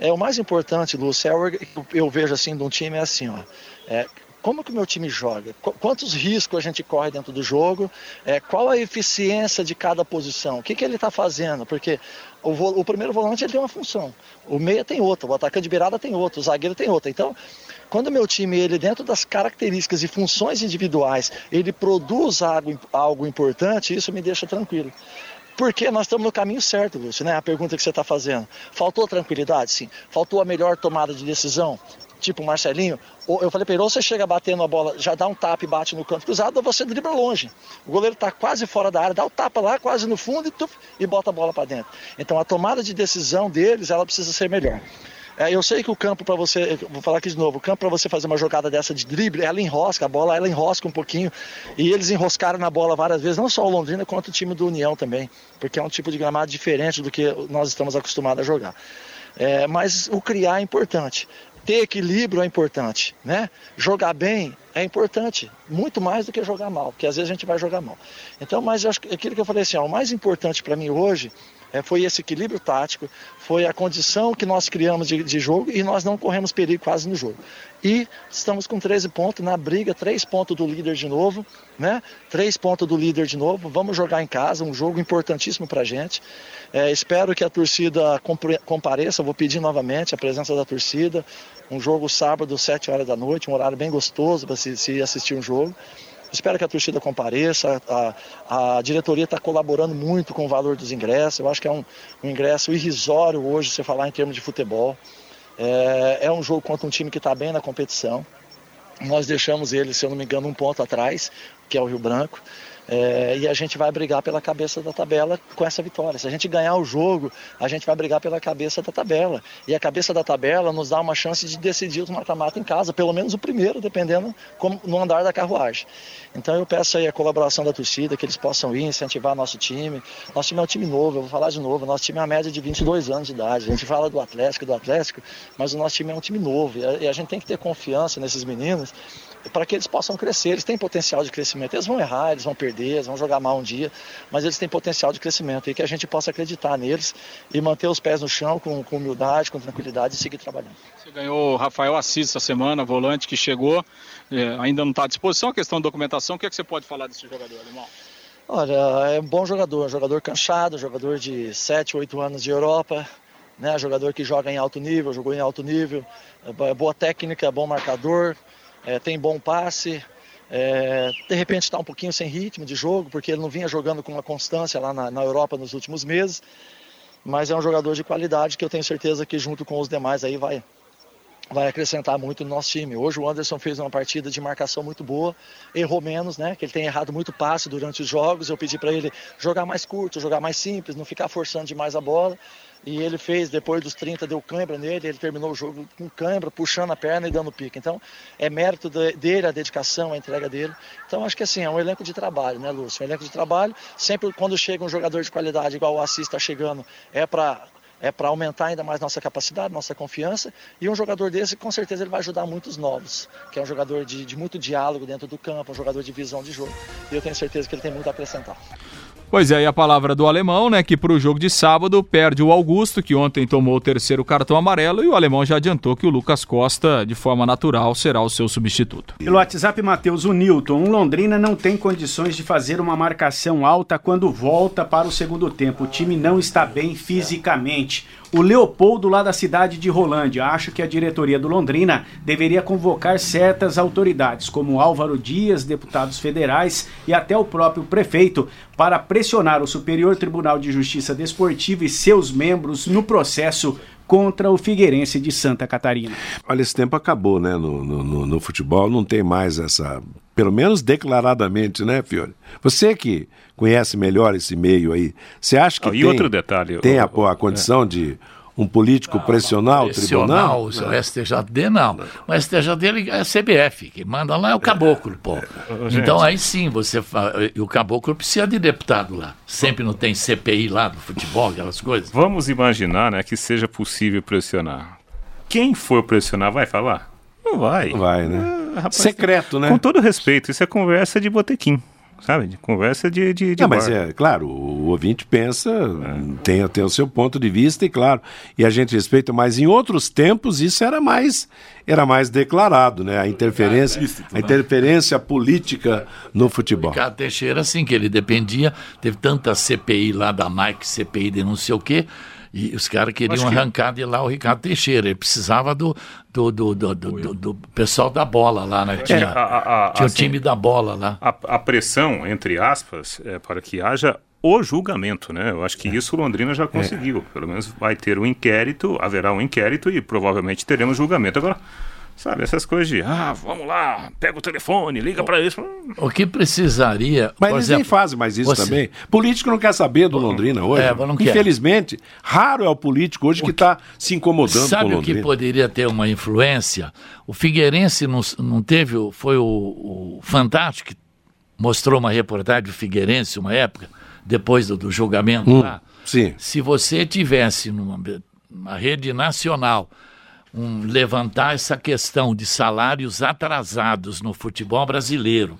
[0.00, 1.58] É o mais importante, Lúcio, é,
[1.92, 3.38] eu vejo assim de um time é assim, ó.
[3.86, 4.06] É,
[4.46, 5.52] como que o meu time joga?
[5.80, 7.90] Quantos riscos a gente corre dentro do jogo?
[8.24, 10.60] É, qual a eficiência de cada posição?
[10.60, 11.66] O que, que ele está fazendo?
[11.66, 11.98] Porque
[12.44, 14.14] o, o, primeiro volante ele tem uma função,
[14.46, 17.10] o meia tem outra, o atacante de virada tem outra, o zagueiro tem outra.
[17.10, 17.34] Então,
[17.90, 23.26] quando o meu time, ele dentro das características e funções individuais, ele produz algo, algo
[23.26, 24.92] importante, isso me deixa tranquilo.
[25.56, 27.34] Porque nós estamos no caminho certo, Lúcio, né?
[27.34, 28.46] A pergunta que você está fazendo.
[28.70, 29.72] Faltou tranquilidade?
[29.72, 29.90] Sim.
[30.08, 31.80] Faltou a melhor tomada de decisão?
[32.26, 32.98] Tipo Marcelinho?
[33.28, 35.68] Eu falei para ele, ou você chega batendo a bola, já dá um tapa e
[35.68, 37.48] bate no canto cruzado, ou você dribla longe.
[37.86, 41.04] O goleiro está quase fora da área, dá o tapa lá, quase no fundo e,
[41.04, 41.86] e bota a bola para dentro.
[42.18, 44.80] Então a tomada de decisão deles, ela precisa ser melhor.
[45.36, 47.78] É, eu sei que o campo para você, vou falar aqui de novo, o campo
[47.78, 50.90] para você fazer uma jogada dessa de drible, ela enrosca, a bola ela enrosca um
[50.90, 51.30] pouquinho.
[51.78, 54.66] E eles enroscaram na bola várias vezes, não só o Londrina, quanto o time do
[54.66, 58.44] União também, porque é um tipo de gramado diferente do que nós estamos acostumados a
[58.44, 58.74] jogar.
[59.36, 61.28] É, mas o criar é importante.
[61.66, 63.50] Ter equilíbrio é importante, né?
[63.76, 67.44] Jogar bem é importante, muito mais do que jogar mal, porque às vezes a gente
[67.44, 67.98] vai jogar mal.
[68.40, 70.90] Então, mas acho que aquilo que eu falei assim, ó, o mais importante para mim
[70.90, 71.32] hoje
[71.72, 75.82] é, foi esse equilíbrio tático, foi a condição que nós criamos de, de, jogo e
[75.82, 77.36] nós não corremos perigo quase no jogo.
[77.82, 81.44] E estamos com 13 pontos na briga, 3 pontos do líder de novo,
[81.78, 82.02] né?
[82.30, 83.68] 3 pontos do líder de novo.
[83.68, 86.22] Vamos jogar em casa, um jogo importantíssimo para a gente.
[86.72, 88.20] É, espero que a torcida
[88.64, 91.24] compareça, vou pedir novamente a presença da torcida.
[91.70, 95.34] Um jogo sábado, 7 horas da noite, um horário bem gostoso para se, se assistir
[95.34, 95.74] um jogo.
[96.36, 97.80] Espero que a torcida compareça.
[97.88, 101.40] A, a diretoria está colaborando muito com o valor dos ingressos.
[101.40, 101.82] Eu acho que é um,
[102.22, 104.96] um ingresso irrisório hoje, você falar em termos de futebol.
[105.58, 108.24] É, é um jogo contra um time que está bem na competição.
[109.00, 111.32] Nós deixamos ele, se eu não me engano, um ponto atrás,
[111.70, 112.42] que é o Rio Branco.
[112.88, 116.18] É, e a gente vai brigar pela cabeça da tabela com essa vitória.
[116.18, 119.42] Se a gente ganhar o jogo, a gente vai brigar pela cabeça da tabela.
[119.66, 122.92] E a cabeça da tabela nos dá uma chance de decidir o mata-mata em casa,
[122.92, 125.86] pelo menos o primeiro, dependendo como, no andar da carruagem.
[126.34, 130.02] Então eu peço aí a colaboração da torcida, que eles possam ir, incentivar nosso time.
[130.34, 132.26] Nosso time é um time novo, eu vou falar de novo, nosso time é uma
[132.26, 133.66] média de 22 anos de idade.
[133.66, 135.20] A gente fala do Atlético, do Atlético,
[135.58, 136.78] mas o nosso time é um time novo.
[136.78, 138.94] E a gente tem que ter confiança nesses meninos
[139.52, 140.50] para que eles possam crescer.
[140.50, 141.74] Eles têm potencial de crescimento.
[141.74, 143.90] Eles vão errar, eles vão perder, eles vão jogar mal um dia,
[144.30, 147.14] mas eles têm potencial de crescimento e que a gente possa acreditar neles
[147.52, 150.76] e manter os pés no chão com, com humildade, com tranquilidade e seguir trabalhando.
[150.96, 153.84] Você ganhou o Rafael Assis essa semana, volante que chegou,
[154.30, 155.50] é, ainda não está à disposição.
[155.50, 157.86] A questão da documentação, o que, é que você pode falar desse jogador, alemão?
[158.48, 158.74] Olha,
[159.10, 163.08] é um bom jogador, um jogador canchado, jogador de 7, 8 anos de Europa,
[163.58, 163.76] né?
[163.76, 166.06] jogador que joga em alto nível, jogou em alto nível,
[166.44, 168.36] é boa técnica, bom marcador,
[168.86, 170.02] é, tem bom passe,
[170.48, 174.02] é, de repente está um pouquinho sem ritmo de jogo, porque ele não vinha jogando
[174.02, 176.40] com uma constância lá na, na, Europa nos últimos meses,
[177.24, 180.22] mas é um jogador de qualidade que eu tenho certeza que junto com os demais
[180.22, 180.62] aí vai,
[181.50, 182.94] vai acrescentar muito no nosso time.
[182.94, 185.34] Hoje o Anderson fez uma partida de marcação muito boa,
[185.74, 186.54] errou menos, né?
[186.54, 188.48] Que ele tem errado muito passe durante os jogos.
[188.48, 192.00] Eu pedi para ele jogar mais curto, jogar mais simples, não ficar forçando demais a
[192.00, 192.38] bola.
[192.86, 196.52] E ele fez, depois dos 30, deu cãibra nele, ele terminou o jogo com cãibra,
[196.52, 197.80] puxando a perna e dando pique.
[197.80, 198.00] Então,
[198.38, 200.72] é mérito dele, a dedicação, a entrega dele.
[201.04, 203.02] Então, acho que assim, é um elenco de trabalho, né, Lúcio?
[203.02, 203.74] Um elenco de trabalho.
[203.96, 207.66] Sempre quando chega um jogador de qualidade, igual o Assis está chegando, é para
[208.00, 210.52] é para aumentar ainda mais nossa capacidade, nossa confiança.
[210.80, 214.04] E um jogador desse, com certeza, ele vai ajudar muitos novos, que é um jogador
[214.04, 216.72] de, de muito diálogo dentro do campo, um jogador de visão de jogo.
[217.10, 218.56] E eu tenho certeza que ele tem muito a acrescentar.
[219.28, 222.42] Pois é, e a palavra do alemão, né, que para o jogo de sábado perde
[222.42, 226.06] o Augusto, que ontem tomou o terceiro cartão amarelo, e o alemão já adiantou que
[226.06, 229.14] o Lucas Costa, de forma natural, será o seu substituto.
[229.18, 233.98] Pelo WhatsApp, Matheus, o Newton, o Londrina não tem condições de fazer uma marcação alta
[233.98, 235.84] quando volta para o segundo tempo.
[235.84, 238.06] O time não está bem fisicamente.
[238.32, 243.18] O Leopoldo, lá da cidade de Rolândia, acha que a diretoria do Londrina deveria convocar
[243.18, 249.66] certas autoridades, como Álvaro Dias, deputados federais e até o próprio prefeito, para pressionar o
[249.66, 255.66] Superior Tribunal de Justiça Desportiva e seus membros no processo contra o Figueirense de Santa
[255.66, 256.14] Catarina.
[256.46, 257.52] Olha, esse tempo acabou, né?
[257.52, 260.02] No, no, no, futebol não tem mais essa.
[260.34, 262.34] Pelo menos declaradamente, né, Fiore?
[262.62, 263.26] Você que
[263.56, 265.88] conhece melhor esse meio aí, você acha que.
[265.88, 266.78] Oh, e tem, outro detalhe.
[266.80, 267.86] Tem a, a condição é.
[267.86, 268.18] de
[268.56, 270.64] um político pressionar o tribunal?
[270.64, 271.98] O STJD não.
[272.26, 275.38] O STJD é a CBF, que manda lá é o caboclo, pô.
[275.90, 277.02] Então aí sim, você
[277.54, 279.34] e o caboclo precisa de deputado lá.
[279.46, 282.10] Sempre não tem CPI lá do futebol, aquelas coisas.
[282.10, 284.98] Vamos imaginar, né, que seja possível pressionar.
[285.48, 287.10] Quem for pressionar vai falar?
[287.44, 287.90] Não vai.
[287.90, 288.72] Não vai, né?
[288.76, 289.68] É, rapaz, Secreto, né?
[289.68, 291.80] Com todo respeito, isso é conversa de botequim
[292.20, 292.46] sabe?
[292.46, 296.42] De conversa de, de, de Não, mas é, claro, o ouvinte pensa, é.
[296.42, 298.20] tem, tem o seu ponto de vista, e claro,
[298.56, 301.48] e a gente respeita, mas em outros tempos isso era mais
[301.86, 303.18] era mais declarado, né?
[303.18, 304.40] A interferência, a né?
[304.40, 306.90] interferência política no futebol.
[306.90, 311.54] Ricardo Teixeira, assim, que ele dependia, teve tanta CPI lá da Mike, CPI de não
[311.54, 312.06] sei o quê,
[312.52, 313.56] e os caras queriam que...
[313.56, 315.08] arrancar de lá o Ricardo Teixeira.
[315.08, 315.96] Ele precisava do,
[316.30, 318.98] do, do, do, do, do pessoal da bola lá, né?
[318.98, 321.18] Tinha, é, a, a, a, tinha assim, o time da bola lá.
[321.20, 325.50] A, pressão, entre aspas, é para que haja o julgamento, né?
[325.50, 325.94] Eu acho que é.
[325.94, 327.18] isso Londrina já conseguiu.
[327.18, 327.32] É.
[327.32, 331.38] Pelo menos vai ter um inquérito, haverá um inquérito e provavelmente teremos julgamento.
[331.38, 331.56] Agora,
[332.16, 335.62] Sabe, essas coisas de, ah, vamos lá, pega o telefone, liga para isso.
[335.98, 337.34] O que precisaria.
[337.38, 338.64] Mas eles exemplo, nem fazem mais isso você...
[338.64, 338.90] também.
[339.10, 340.82] Político não quer saber do Londrina hoje.
[340.82, 345.02] É, Infelizmente, raro é o político hoje que está se incomodando sabe com Londrina.
[345.02, 346.90] Sabe o que poderia ter uma influência?
[347.26, 350.96] O Figueirense não, não teve, foi o, o Fantástico que
[351.58, 353.90] mostrou uma reportagem do Figueirense uma época,
[354.24, 355.82] depois do, do julgamento hum, lá.
[356.06, 356.34] Sim.
[356.38, 358.00] Se você tivesse numa
[358.50, 359.90] uma rede nacional
[360.56, 365.58] um, levantar essa questão de salários atrasados no futebol brasileiro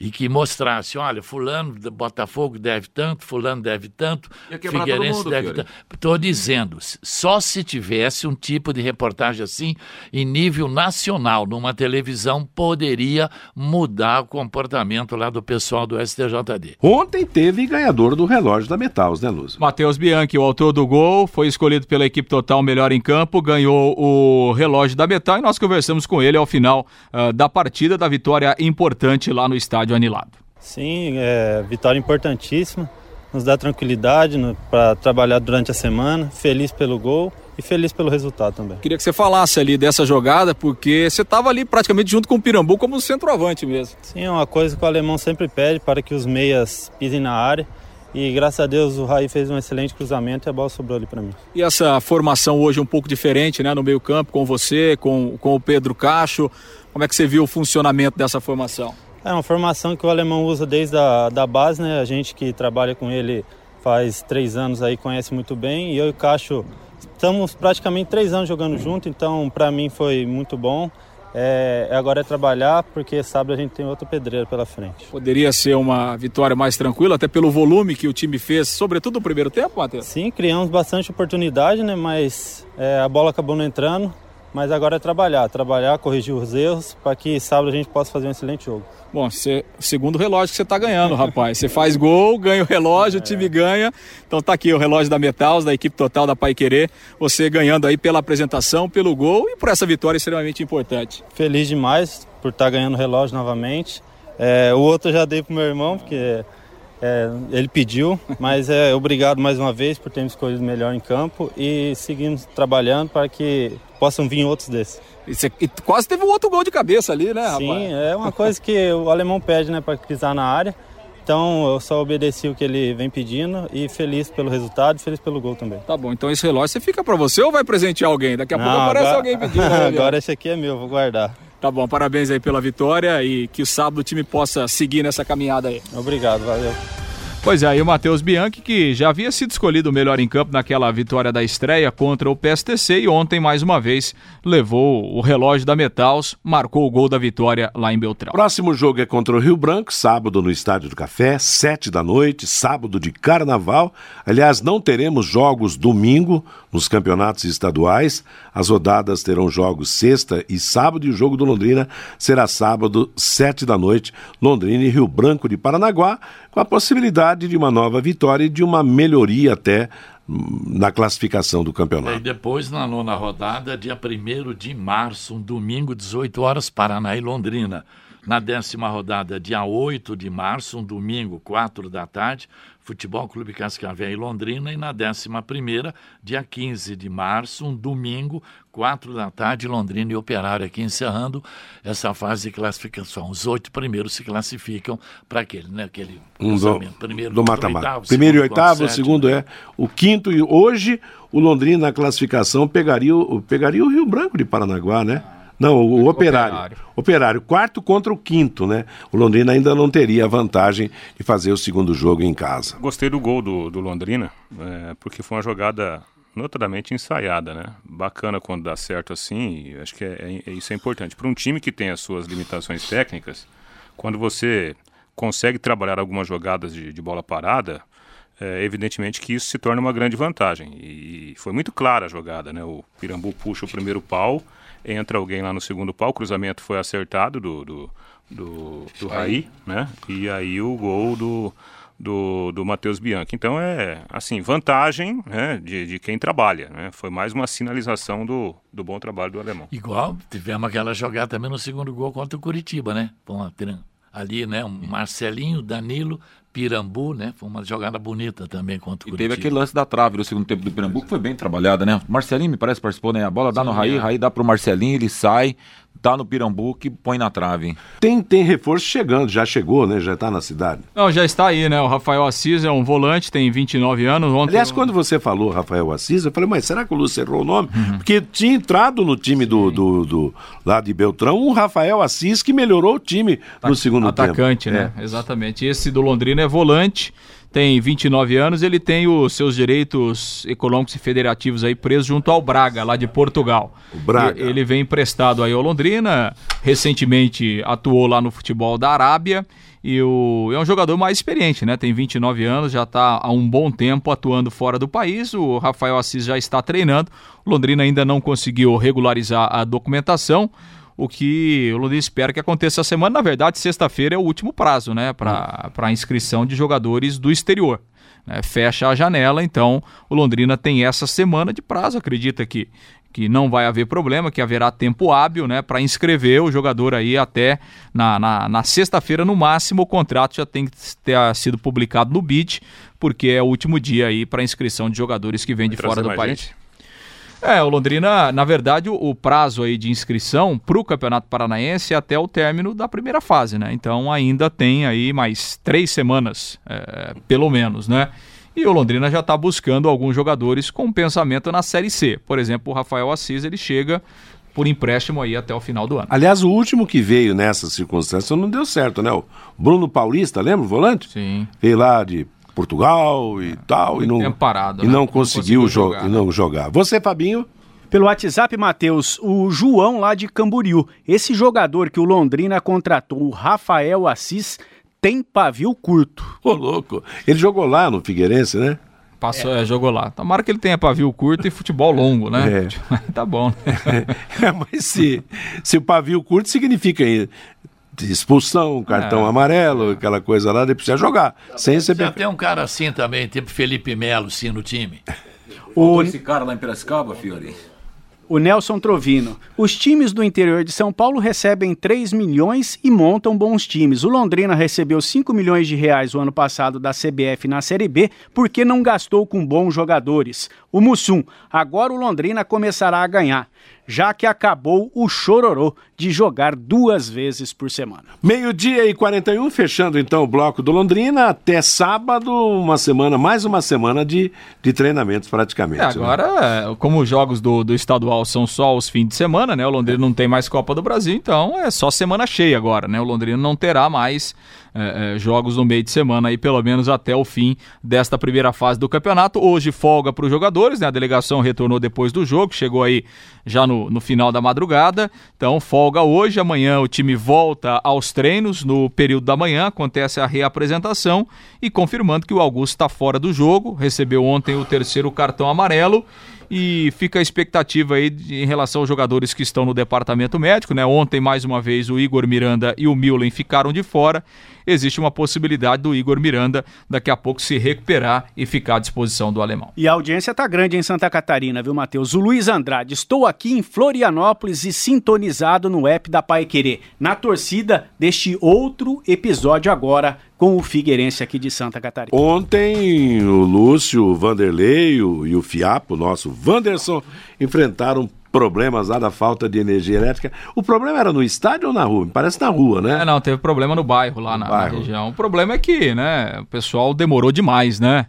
[0.00, 5.52] e que mostrasse, olha, fulano do Botafogo deve tanto, fulano deve tanto, Figueirense mundo, deve
[5.52, 5.70] tanto.
[5.92, 9.74] Estou dizendo, só se tivesse um tipo de reportagem assim
[10.10, 16.76] em nível nacional, numa televisão, poderia mudar o comportamento lá do pessoal do STJD.
[16.80, 19.58] Ontem teve ganhador do relógio da Metals, né, Luz?
[19.58, 23.94] Matheus Bianchi, o autor do gol, foi escolhido pela equipe total melhor em campo, ganhou
[23.98, 28.08] o relógio da Metal e nós conversamos com ele ao final uh, da partida da
[28.08, 30.30] vitória importante lá no estádio estádio anilado.
[30.60, 32.88] Sim, é vitória importantíssima,
[33.32, 34.38] nos dá tranquilidade
[34.70, 38.78] para trabalhar durante a semana, feliz pelo gol e feliz pelo resultado também.
[38.78, 42.42] Queria que você falasse ali dessa jogada, porque você estava ali praticamente junto com o
[42.42, 43.96] Pirambu como centroavante mesmo.
[44.02, 47.32] Sim, é uma coisa que o alemão sempre pede para que os meias pisem na
[47.32, 47.66] área.
[48.12, 51.06] E graças a Deus o Raí fez um excelente cruzamento e a bola sobrou ali
[51.06, 51.30] para mim.
[51.54, 55.60] E essa formação hoje um pouco diferente, né, no meio-campo, com você, com, com o
[55.60, 56.50] Pedro Cacho.
[56.92, 58.92] Como é que você viu o funcionamento dessa formação?
[59.24, 62.00] É uma formação que o alemão usa desde a da base, né?
[62.00, 63.44] A gente que trabalha com ele
[63.82, 65.92] faz três anos aí conhece muito bem.
[65.92, 66.64] E eu e o Cacho
[67.00, 70.90] estamos praticamente três anos jogando junto, então para mim foi muito bom.
[71.32, 75.06] É, agora é trabalhar, porque sábado a gente tem outro pedreiro pela frente.
[75.10, 79.22] Poderia ser uma vitória mais tranquila, até pelo volume que o time fez, sobretudo no
[79.22, 80.06] primeiro tempo, Matheus?
[80.06, 81.94] Sim, criamos bastante oportunidade, né?
[81.94, 84.12] Mas é, a bola acabou não entrando.
[84.52, 88.26] Mas agora é trabalhar, trabalhar, corrigir os erros, para que sábado a gente possa fazer
[88.26, 88.84] um excelente jogo.
[89.12, 91.58] Bom, você, segundo relógio que você está ganhando, rapaz.
[91.58, 93.20] Você faz gol, ganha o relógio, é.
[93.20, 93.92] o time ganha.
[94.26, 96.90] Então tá aqui o relógio da Metals, da equipe total da Pai Querer.
[97.18, 101.24] Você ganhando aí pela apresentação, pelo gol e por essa vitória extremamente importante.
[101.32, 104.02] Feliz demais por estar tá ganhando o relógio novamente.
[104.38, 106.44] É, o outro eu já dei pro meu irmão, porque
[107.02, 111.50] é, ele pediu, mas é obrigado mais uma vez por termos escolhido melhor em campo
[111.56, 115.00] e seguimos trabalhando para que possam vir outros desses.
[115.26, 117.82] E, você, e quase teve um outro gol de cabeça ali, né, Sim, rapaz?
[117.82, 120.74] Sim, é uma coisa que o alemão pede, né, para pisar na área.
[121.22, 125.20] Então eu só obedeci o que ele vem pedindo e feliz pelo resultado e feliz
[125.20, 125.78] pelo gol também.
[125.86, 128.36] Tá bom, então esse relógio você fica para você ou vai presentear alguém?
[128.36, 129.16] Daqui a Não, pouco aparece agora...
[129.16, 129.68] alguém pedindo.
[129.68, 131.34] Né, agora esse aqui é meu, vou guardar.
[131.60, 135.24] Tá bom, parabéns aí pela vitória e que o sábado o time possa seguir nessa
[135.24, 135.82] caminhada aí.
[135.92, 136.72] Obrigado, valeu.
[137.42, 140.52] Pois é, e o Matheus Bianchi, que já havia sido escolhido o melhor em campo
[140.52, 145.66] naquela vitória da estreia contra o PSTC e ontem, mais uma vez, levou o relógio
[145.66, 148.32] da Metals, marcou o gol da vitória lá em Beltrão.
[148.32, 152.46] Próximo jogo é contra o Rio Branco, sábado no Estádio do Café, sete da noite,
[152.46, 153.92] sábado de carnaval.
[154.26, 158.22] Aliás, não teremos jogos domingo nos campeonatos estaduais.
[158.54, 163.64] As rodadas terão jogos sexta e sábado e o jogo do Londrina será sábado, sete
[163.64, 166.18] da noite, Londrina e Rio Branco de Paranaguá
[166.50, 169.88] com a possibilidade de uma nova vitória e de uma melhoria até
[170.28, 172.16] hum, na classificação do campeonato.
[172.16, 177.20] E depois, na nona rodada, dia 1 de março, um domingo, 18 horas, Paraná e
[177.20, 177.84] Londrina.
[178.26, 182.48] Na décima rodada, dia 8 de março, um domingo, 4 da tarde,
[182.82, 184.72] Futebol Clube Cascavel e Londrina.
[184.72, 190.64] E na 11, dia 15 de março, um domingo, 4 da tarde, Londrina e Operário
[190.64, 191.42] aqui encerrando
[191.84, 193.30] essa fase de classificação.
[193.30, 195.84] Os oito primeiros se classificam para aquele, né?
[195.84, 198.00] Aquele um do, primeiro do mata-mata.
[198.06, 199.44] Primeiro e oitavo, o segundo é
[199.76, 201.00] o quinto e hoje
[201.32, 205.22] o Londrina na classificação pegaria o, pegaria o Rio Branco de Paranaguá, né?
[205.60, 206.54] Não, o, o operário.
[206.54, 206.76] operário.
[206.96, 208.86] Operário, quarto contra o quinto, né?
[209.12, 212.78] O Londrina ainda não teria a vantagem de fazer o segundo jogo em casa.
[212.78, 216.02] Gostei do gol do, do Londrina, é, porque foi uma jogada
[216.34, 217.64] notadamente ensaiada, né?
[217.84, 221.14] Bacana quando dá certo assim, acho que é, é, isso é importante.
[221.14, 223.46] Para um time que tem as suas limitações técnicas,
[223.98, 224.74] quando você
[225.14, 227.82] consegue trabalhar algumas jogadas de, de bola parada,
[228.40, 230.72] é, evidentemente que isso se torna uma grande vantagem.
[230.80, 232.64] E, e foi muito clara a jogada, né?
[232.64, 234.42] O Pirambu puxa o primeiro pau,
[234.84, 237.90] entra alguém lá no segundo pau, o cruzamento foi acertado do, do,
[238.30, 239.88] do, do Raí, né?
[240.08, 241.52] E aí o gol do,
[242.00, 243.34] do, do Matheus Bianchi.
[243.34, 246.90] Então é, assim, vantagem né, de, de quem trabalha, né?
[246.92, 249.68] Foi mais uma sinalização do, do bom trabalho do alemão.
[249.70, 253.10] Igual, tivemos aquela jogada também no segundo gol contra o Curitiba, né?
[254.12, 254.64] Ali, né?
[254.64, 256.20] Um Marcelinho, Danilo,
[256.52, 257.32] Pirambu, né?
[257.36, 260.44] Foi uma jogada bonita também contra o e teve aquele lance da trave no segundo
[260.44, 262.00] tempo do Pirambu, que foi bem trabalhada, né?
[262.08, 263.24] Marcelinho, me parece, participou, né?
[263.24, 263.98] A bola dá Sim, no Raí, é.
[263.98, 265.56] Raí dá pro Marcelinho, ele sai,
[266.00, 267.76] tá no Pirambu que põe na trave.
[268.00, 270.00] Tem, tem reforço chegando, já chegou, né?
[270.00, 270.82] Já tá na cidade.
[270.94, 271.80] Não, já está aí, né?
[271.80, 274.32] O Rafael Assis é um volante, tem 29 anos.
[274.32, 274.50] Ontem...
[274.50, 277.44] Aliás, quando você falou Rafael Assis, eu falei, mas será que o Lúcio errou o
[277.44, 277.68] nome?
[277.74, 277.98] Uhum.
[277.98, 282.52] Porque tinha entrado no time do, do, do, lá de Beltrão um Rafael Assis que
[282.52, 284.40] melhorou o time no segundo Atacante, tempo.
[284.42, 284.92] Atacante, né?
[284.96, 285.04] É.
[285.04, 285.66] Exatamente.
[285.66, 287.12] Esse do Londrina é volante,
[287.52, 292.40] tem 29 anos, ele tem os seus direitos econômicos e federativos aí presos junto ao
[292.40, 293.74] Braga, lá de Portugal.
[293.92, 294.40] O Braga.
[294.40, 296.32] E- Ele vem emprestado aí ao Londrina,
[296.62, 299.46] recentemente atuou lá no futebol da Arábia
[299.82, 301.76] e o, é um jogador mais experiente, né?
[301.76, 305.32] Tem 29 anos, já está há um bom tempo atuando fora do país.
[305.34, 307.10] O Rafael Assis já está treinando.
[307.44, 310.50] O Londrina ainda não conseguiu regularizar a documentação.
[311.00, 313.14] O que o Londrina espera que aconteça essa semana.
[313.14, 315.14] Na verdade, sexta-feira é o último prazo, né?
[315.14, 317.80] Para a inscrição de jogadores do exterior.
[318.26, 318.42] né?
[318.42, 321.96] Fecha a janela, então o Londrina tem essa semana de prazo.
[321.96, 322.68] Acredita que,
[323.14, 327.16] que não vai haver problema, que haverá tempo hábil né, para inscrever o jogador aí
[327.16, 327.58] até
[327.94, 329.80] na, na, na sexta-feira, no máximo.
[329.80, 332.60] O contrato já tem que ter sido publicado no BID,
[332.98, 336.14] porque é o último dia aí para inscrição de jogadores que vêm de fora do
[336.14, 336.40] país.
[336.40, 336.59] gente?
[337.42, 341.94] É, o Londrina, na verdade, o, o prazo aí de inscrição para o Campeonato Paranaense
[341.94, 343.72] é até o término da primeira fase, né?
[343.72, 348.10] Então ainda tem aí mais três semanas, é, pelo menos, né?
[348.54, 352.18] E o Londrina já está buscando alguns jogadores com pensamento na Série C.
[352.26, 354.02] Por exemplo, o Rafael Assis, ele chega
[354.52, 356.08] por empréstimo aí até o final do ano.
[356.10, 359.10] Aliás, o último que veio nessa circunstância não deu certo, né?
[359.12, 359.24] O
[359.56, 361.08] Bruno Paulista, lembra o volante?
[361.08, 361.46] Sim.
[361.60, 362.26] Veio lá de
[362.60, 364.02] Portugal e tal.
[364.02, 364.92] E não, tempo parado, e né?
[364.92, 366.70] não Não conseguiu, conseguiu jo- jogar, e não jogar.
[366.70, 367.46] Você, Fabinho?
[367.88, 370.86] Pelo WhatsApp, Matheus, o João lá de Camboriú.
[371.08, 374.58] Esse jogador que o Londrina contratou, o Rafael Assis,
[375.00, 376.24] tem pavio curto.
[376.44, 377.02] Ô, louco.
[377.26, 378.78] Ele jogou lá no Figueirense, né?
[379.18, 380.10] Passou, é, jogou lá.
[380.10, 382.68] Tomara que ele tenha pavio curto e futebol longo, né?
[383.12, 383.52] tá bom.
[383.66, 384.06] né?
[384.40, 385.22] É, mas se,
[385.64, 387.28] se o pavio curto significa aí
[388.08, 389.28] expulsão, cartão É.
[389.28, 391.34] amarelo, aquela coisa lá, ele precisa jogar.
[391.56, 395.02] Sem ser Já tem um cara assim também, tipo Felipe Melo, sim, no time.
[395.74, 396.02] O...
[396.02, 397.54] esse cara lá em Piracicaba, Fiori?
[398.28, 399.36] O Nelson Trovino.
[399.58, 404.04] Os times do interior de São Paulo recebem 3 milhões e montam bons times.
[404.04, 408.08] O Londrina recebeu 5 milhões de reais o ano passado da CBF na Série B
[408.32, 410.48] porque não gastou com bons jogadores.
[410.70, 411.24] O Mussum.
[411.50, 413.48] Agora o Londrina começará a ganhar,
[413.90, 418.04] já que acabou o chororô de jogar duas vezes por semana.
[418.22, 421.26] Meio-dia e 41, fechando então o bloco do Londrina.
[421.26, 424.30] Até sábado, uma semana, mais uma semana de,
[424.62, 425.82] de treinamentos praticamente.
[425.82, 425.92] É, né?
[425.92, 429.66] agora, é, como os jogos do, do estadual são só os fins de semana, né?
[429.66, 433.00] O Londrina não tem mais Copa do Brasil, então é só semana cheia agora, né?
[433.00, 434.34] O Londrina não terá mais
[434.72, 438.52] é, é, jogos no meio de semana aí, pelo menos até o fim desta primeira
[438.52, 439.44] fase do campeonato.
[439.44, 440.86] Hoje folga para os jogadores, né?
[440.86, 443.04] A delegação retornou depois do jogo, chegou aí
[443.50, 445.10] já no, no final da madrugada.
[445.36, 446.40] Então, folga hoje.
[446.40, 448.64] Amanhã o time volta aos treinos.
[448.64, 451.26] No período da manhã acontece a reapresentação
[451.60, 453.74] e confirmando que o Augusto está fora do jogo.
[453.74, 456.04] Recebeu ontem o terceiro cartão amarelo.
[456.50, 460.74] E fica a expectativa aí de- em relação aos jogadores que estão no departamento médico,
[460.74, 460.84] né?
[460.84, 464.24] Ontem, mais uma vez, o Igor Miranda e o Milen ficaram de fora.
[464.66, 469.32] Existe uma possibilidade do Igor Miranda daqui a pouco se recuperar e ficar à disposição
[469.32, 469.72] do alemão.
[469.76, 472.14] E a audiência tá grande em Santa Catarina, viu, Matheus?
[472.14, 477.14] O Luiz Andrade, estou aqui em Florianópolis e sintonizado no app da Pai Querer, na
[477.14, 482.18] torcida deste outro episódio agora com o Figueirense aqui de Santa Catarina.
[482.18, 487.02] Ontem o Lúcio, o Vanderlei o- e o Fiapo, nosso Wanderson,
[487.38, 490.32] enfrentaram problemas lá da falta de energia elétrica.
[490.56, 492.06] O problema era no estádio ou na rua?
[492.06, 493.02] Me parece na rua, né?
[493.02, 494.78] É, não, teve problema no bairro lá na, na bairro.
[494.78, 495.08] região.
[495.10, 498.06] O problema é que, né, o pessoal demorou demais, né?